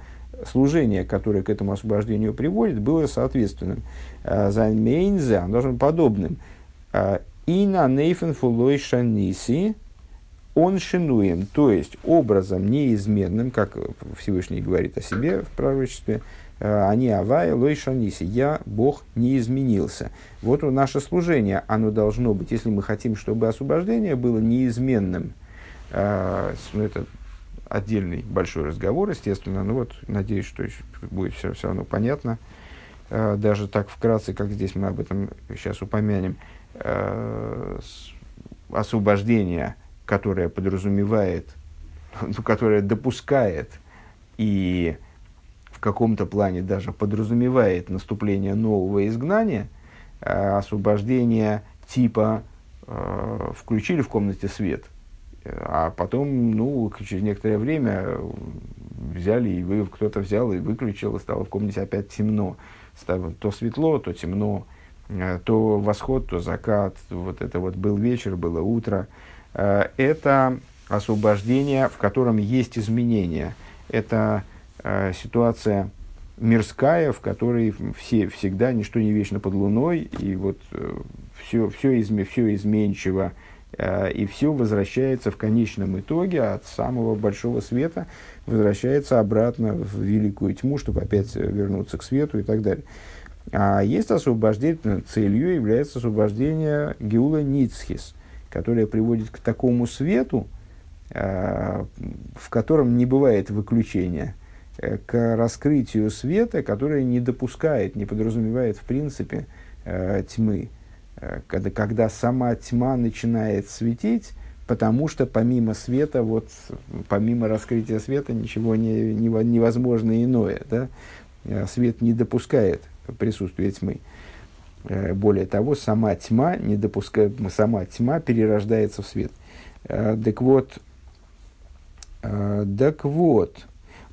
[0.50, 3.82] служение, которое к этому освобождению приводит, было соответственным.
[4.24, 6.38] Займейнзе, оно должно быть подобным.
[7.46, 9.74] Ина нейфен фулой шаниси,
[10.54, 13.76] он шинуем, то есть образом неизменным, как
[14.18, 18.24] Всевышний говорит о себе в пророчестве, Э, они авай лой шаниси.
[18.24, 20.10] Я, Бог, не изменился.
[20.42, 25.32] Вот наше служение, оно должно быть, если мы хотим, чтобы освобождение было неизменным.
[25.90, 27.04] Э, ну, это
[27.68, 29.62] отдельный большой разговор, естественно.
[29.62, 30.64] Ну вот, надеюсь, что
[31.10, 32.38] будет все, все равно понятно.
[33.10, 36.36] Э, даже так вкратце, как здесь мы об этом сейчас упомянем.
[38.70, 39.74] Освобождение,
[40.06, 41.48] которое подразумевает,
[42.20, 43.70] ну, которое допускает
[44.36, 44.96] и
[45.78, 49.68] в каком-то плане даже подразумевает наступление нового изгнания,
[50.20, 52.42] э, освобождение типа
[52.88, 54.86] э, включили в комнате свет,
[55.44, 58.18] а потом, ну, через некоторое время
[59.14, 62.56] взяли, и вы, кто-то взял и выключил, и стало в комнате опять темно.
[62.96, 64.66] Стало то светло, то темно,
[65.08, 66.96] э, то восход, то закат.
[67.08, 69.06] Вот это вот был вечер, было утро.
[69.54, 70.58] Это
[70.88, 73.54] освобождение, в котором есть изменения.
[73.88, 74.44] Это
[74.82, 75.90] э, ситуация
[76.40, 80.58] мирская, в которой все, всегда ничто не вечно под луной, и вот
[81.42, 83.32] все, все, изме, все изменчиво,
[83.76, 88.06] э, и все возвращается в конечном итоге от самого большого света,
[88.46, 92.84] возвращается обратно в великую тьму, чтобы опять вернуться к свету и так далее.
[93.50, 98.14] А есть освобождение, целью является освобождение Геула Ницхис,
[98.50, 100.46] которое приводит к такому свету,
[101.10, 101.84] э,
[102.34, 104.34] в котором не бывает выключения–
[104.78, 109.46] к раскрытию света, которое не допускает, не подразумевает в принципе
[109.84, 110.68] э, тьмы.
[111.16, 114.30] Э, когда, когда сама тьма начинает светить,
[114.68, 116.48] потому что помимо света, вот,
[117.08, 120.62] помимо раскрытия света ничего не, не, невозможно иное.
[120.70, 120.88] Да?
[121.66, 122.82] Свет не допускает
[123.18, 123.98] присутствия тьмы.
[125.14, 129.32] Более того, сама тьма, не допускает, сама тьма перерождается в свет.
[129.84, 130.78] Так вот,
[132.20, 133.66] так вот,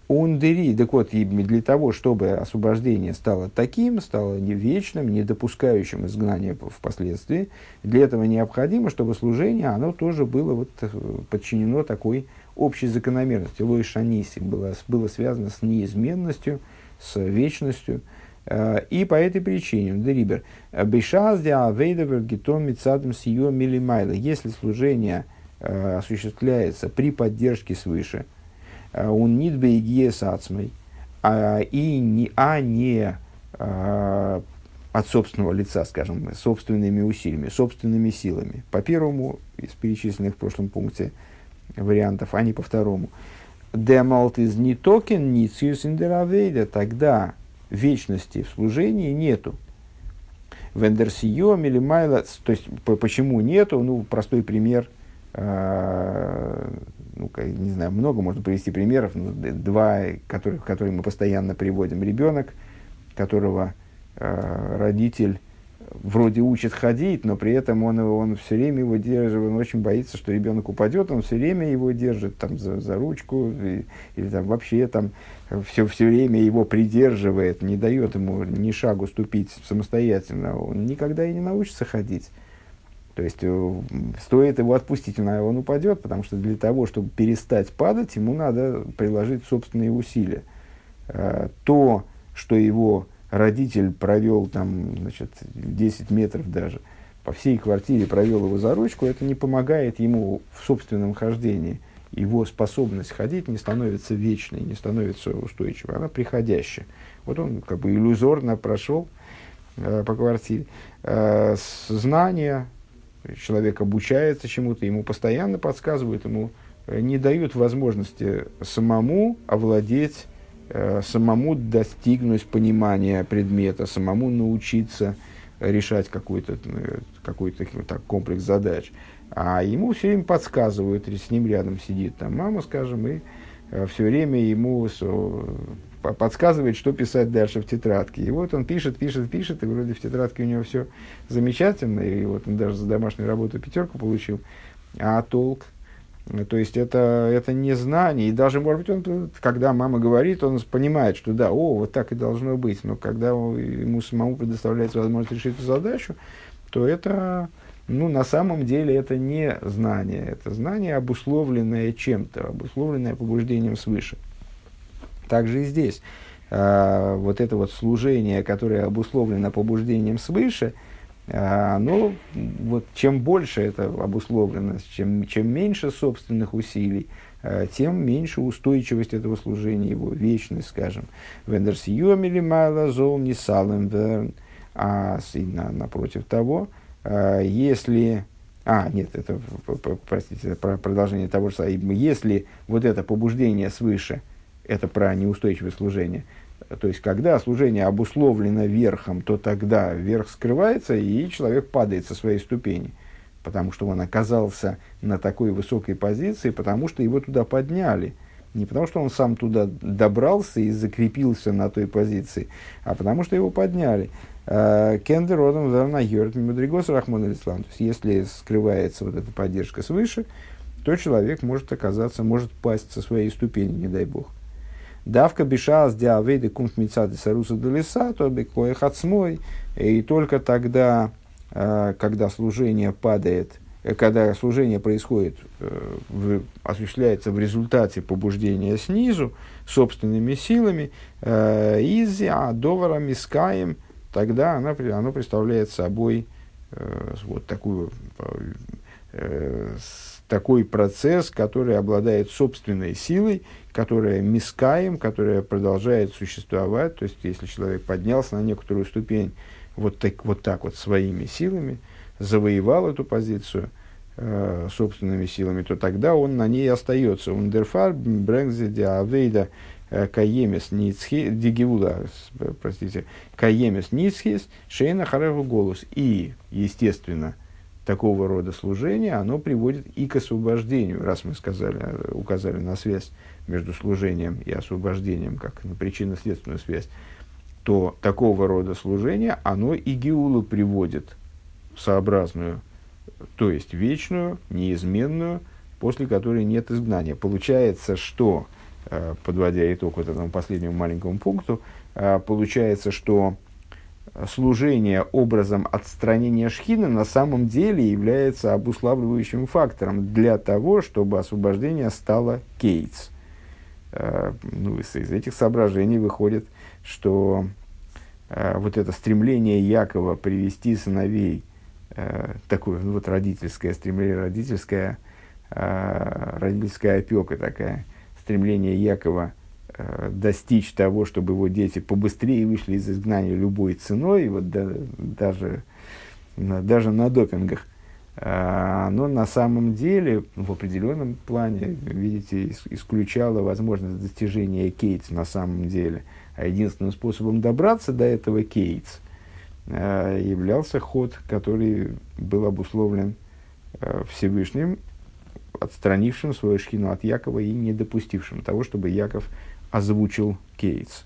[0.08, 6.56] Ундери, так вот, для того, чтобы освобождение стало таким, стало не вечным, не допускающим изгнания
[6.56, 7.50] впоследствии,
[7.82, 10.90] для этого необходимо, чтобы служение, оно тоже было вот э,
[11.32, 13.64] подчинено такой общей закономерности.
[13.64, 16.60] לא שניתי было, было связано с неизменностью,
[17.00, 18.02] с вечностью.
[18.46, 24.12] Э, и по этой причине, דעריבער, בשעת די עבודה ווערט געטאן מצד דעם סיוע מלמעלה,
[24.12, 25.26] если служение
[25.62, 28.28] э, осуществляется при поддержке свыше–
[28.96, 30.72] און ניט ביגיעת עצמו,
[31.22, 33.18] а, и не, а не
[33.54, 34.42] а,
[34.94, 38.64] от собственного лица, скажем, собственными усилиями, собственными силами.
[38.72, 41.12] По первому из перечисленных в прошлом пункте
[41.76, 43.10] вариантов, а не по второму.
[43.74, 47.34] דעמאלט איז ניטא קיין נצחיות אין דער עבודה, тогда
[47.70, 49.56] вечности в служении нету.
[50.76, 54.90] ווען דער סיוע מלמעלה, то есть почему нету, ну, простой пример,
[55.34, 56.72] а,
[57.16, 62.04] ну, не знаю, много можно привести примеров, но два, которые, которые мы постоянно приводим.
[62.04, 62.54] Ребенок,
[63.16, 63.74] которого
[64.18, 65.40] э, родитель
[66.04, 70.18] вроде учит ходить, но при этом он, он все время его держит, он очень боится,
[70.18, 73.86] что ребенок упадет, он все время его держит там, за, за ручку и,
[74.16, 75.12] или там, вообще там,
[75.66, 81.34] все, все время его придерживает, не дает ему ни шагу ступить самостоятельно, он никогда и
[81.34, 82.30] не научится ходить.
[83.16, 83.82] То есть э,
[84.22, 89.46] стоит его отпустить, он упадет, потому что для того, чтобы перестать падать, ему надо приложить
[89.46, 90.44] собственные усилия.
[91.08, 92.04] Э, то,
[92.34, 96.82] что его родитель провел там, значит, 10 метров даже
[97.24, 101.80] по всей квартире, провел его за ручку, это не помогает ему в собственном хождении.
[102.12, 106.86] Его способность ходить не становится вечной, не становится устойчивой, она приходящая.
[107.26, 109.08] Вот он как бы иллюзорно прошел
[109.78, 110.66] э, по квартире.
[111.04, 111.56] Э,
[111.88, 112.68] знания,
[113.34, 116.52] человек обучается чему-то, ему постоянно подсказывают, ему
[116.88, 120.26] э, не дают возможности самому овладеть
[120.70, 125.16] э, самому достигнуть понимания предмета, самому научиться
[125.60, 128.92] решать какой-то э, какой так, комплекс задач.
[129.32, 133.20] А ему все время подсказывают, с ним рядом сидит там мама, скажем, и
[133.88, 134.88] все время ему
[136.14, 138.22] подсказывает, что писать дальше в тетрадке.
[138.22, 140.88] И вот он пишет, пишет, пишет, и вроде в тетрадке у него все
[141.30, 144.40] замечательно, и вот он даже за домашнюю работу пятерку получил.
[145.00, 145.66] А толк?
[146.50, 148.30] То есть это, это не знание.
[148.30, 152.12] И даже, может быть, он, когда мама говорит, он понимает, что да, о, вот так
[152.12, 152.84] и должно быть.
[152.84, 156.16] Но когда ему самому предоставляется возможность решить эту задачу,
[156.72, 157.50] то это,
[157.88, 160.26] ну, на самом деле это не знание.
[160.26, 164.18] Это знание, обусловленное чем-то, обусловленное побуждением свыше.
[165.28, 166.02] Также и здесь.
[166.52, 170.74] А, вот это вот служение, которое обусловлено побуждением свыше,
[171.28, 177.08] а, оно, вот, чем больше это обусловлено, чем, чем меньше собственных усилий,
[177.42, 181.06] а, тем меньше устойчивость этого служения, его вечность, скажем.
[181.48, 184.34] Вендерс йомили майла зол не салем верн.
[184.78, 185.20] А
[185.72, 186.68] напротив того,
[187.06, 188.26] если
[188.66, 189.40] а, нет, это,
[190.06, 191.56] простите, продолжение того же.
[191.70, 194.22] Если вот это побуждение свыше–
[194.68, 196.24] это про неустойчивое служение.
[196.80, 202.40] То есть, когда служение обусловлено верхом, то тогда верх скрывается, и человек падает со своей
[202.40, 202.92] ступени,
[203.44, 208.14] потому что он оказался на такой высокой позиции, потому что его туда подняли.
[208.54, 212.48] Не потому, что он сам туда добрался и закрепился на той позиции,
[212.84, 214.10] а потому, что его подняли.
[214.48, 217.64] А, Кендер родом на Йорт Мудригос Рахмон Ислам.
[217.64, 220.26] То есть, если скрывается вот эта поддержка свыше,
[220.86, 224.32] то человек может оказаться, может пасть со своей ступени, не дай бог.
[225.06, 229.40] Давка бешас диавейды кумт мицады саруса делиса, то бекоях отсмой.
[229.76, 231.12] И только тогда,
[231.52, 239.34] э, когда служение падает, э, когда служение происходит, э, осуществляется в результате побуждения снизу,
[239.68, 240.92] собственными силами,
[241.22, 242.22] из
[242.54, 243.78] доварами скаем,
[244.12, 246.28] тогда она, оно представляет собой
[247.24, 247.90] вот такую,
[250.28, 253.44] такой процесс, который обладает собственной силой
[253.76, 256.96] которая мискаем, которая продолжает существовать.
[256.96, 259.34] То есть, если человек поднялся на некоторую ступень
[259.76, 261.80] вот так вот, так вот своими силами,
[262.18, 263.70] завоевал эту позицию
[264.16, 267.34] э, собственными силами, то тогда он на ней остается.
[267.34, 269.50] Ундерфар брэнгзе диавейда
[269.90, 272.06] э, каемес ницхи, дигиула,
[272.62, 273.04] простите,
[273.36, 275.84] каемес ницхис, шейна хареву голос.
[275.92, 277.36] И, естественно,
[277.86, 281.80] такого рода служение, оно приводит и к освобождению, раз мы сказали,
[282.12, 283.12] указали на связь
[283.48, 286.90] между служением и освобождением, как на причинно-следственную связь,
[287.64, 291.16] то такого рода служение, оно и Геулу приводит
[291.78, 292.62] сообразную,
[293.38, 295.42] то есть вечную, неизменную,
[295.80, 297.16] после которой нет изгнания.
[297.16, 298.48] Получается, что,
[298.88, 301.62] э, подводя итог вот этому последнему маленькому пункту,
[301.94, 303.36] э, получается, что
[304.28, 312.40] служение образом отстранения шхины на самом деле является обуславливающим фактором для того, чтобы освобождение стало
[312.58, 313.10] кейтс.
[313.92, 316.46] Э, ну, из, из этих соображений выходит,
[316.84, 317.46] что
[318.30, 321.44] э, вот это стремление Якова привести сыновей,
[321.92, 324.98] э, такое ну, вот родительское стремление, родительская,
[325.50, 327.86] родительская опека такая,
[328.20, 329.32] стремление Якова
[330.10, 335.64] достичь того, чтобы его дети побыстрее вышли из изгнания любой ценой, вот да, даже,
[336.38, 337.66] даже на допингах,
[338.18, 345.68] а, оно на самом деле в определенном плане, видите, исключало возможность достижения Кейтс на самом
[345.68, 346.04] деле.
[346.38, 349.00] А единственным способом добраться до этого Кейтс
[349.68, 353.16] а, являлся ход, который был обусловлен
[353.82, 354.80] а, Всевышним,
[355.60, 359.28] отстранившим свою шхину от Якова и не допустившим того, чтобы Яков
[359.76, 361.04] озвучил Кейтс.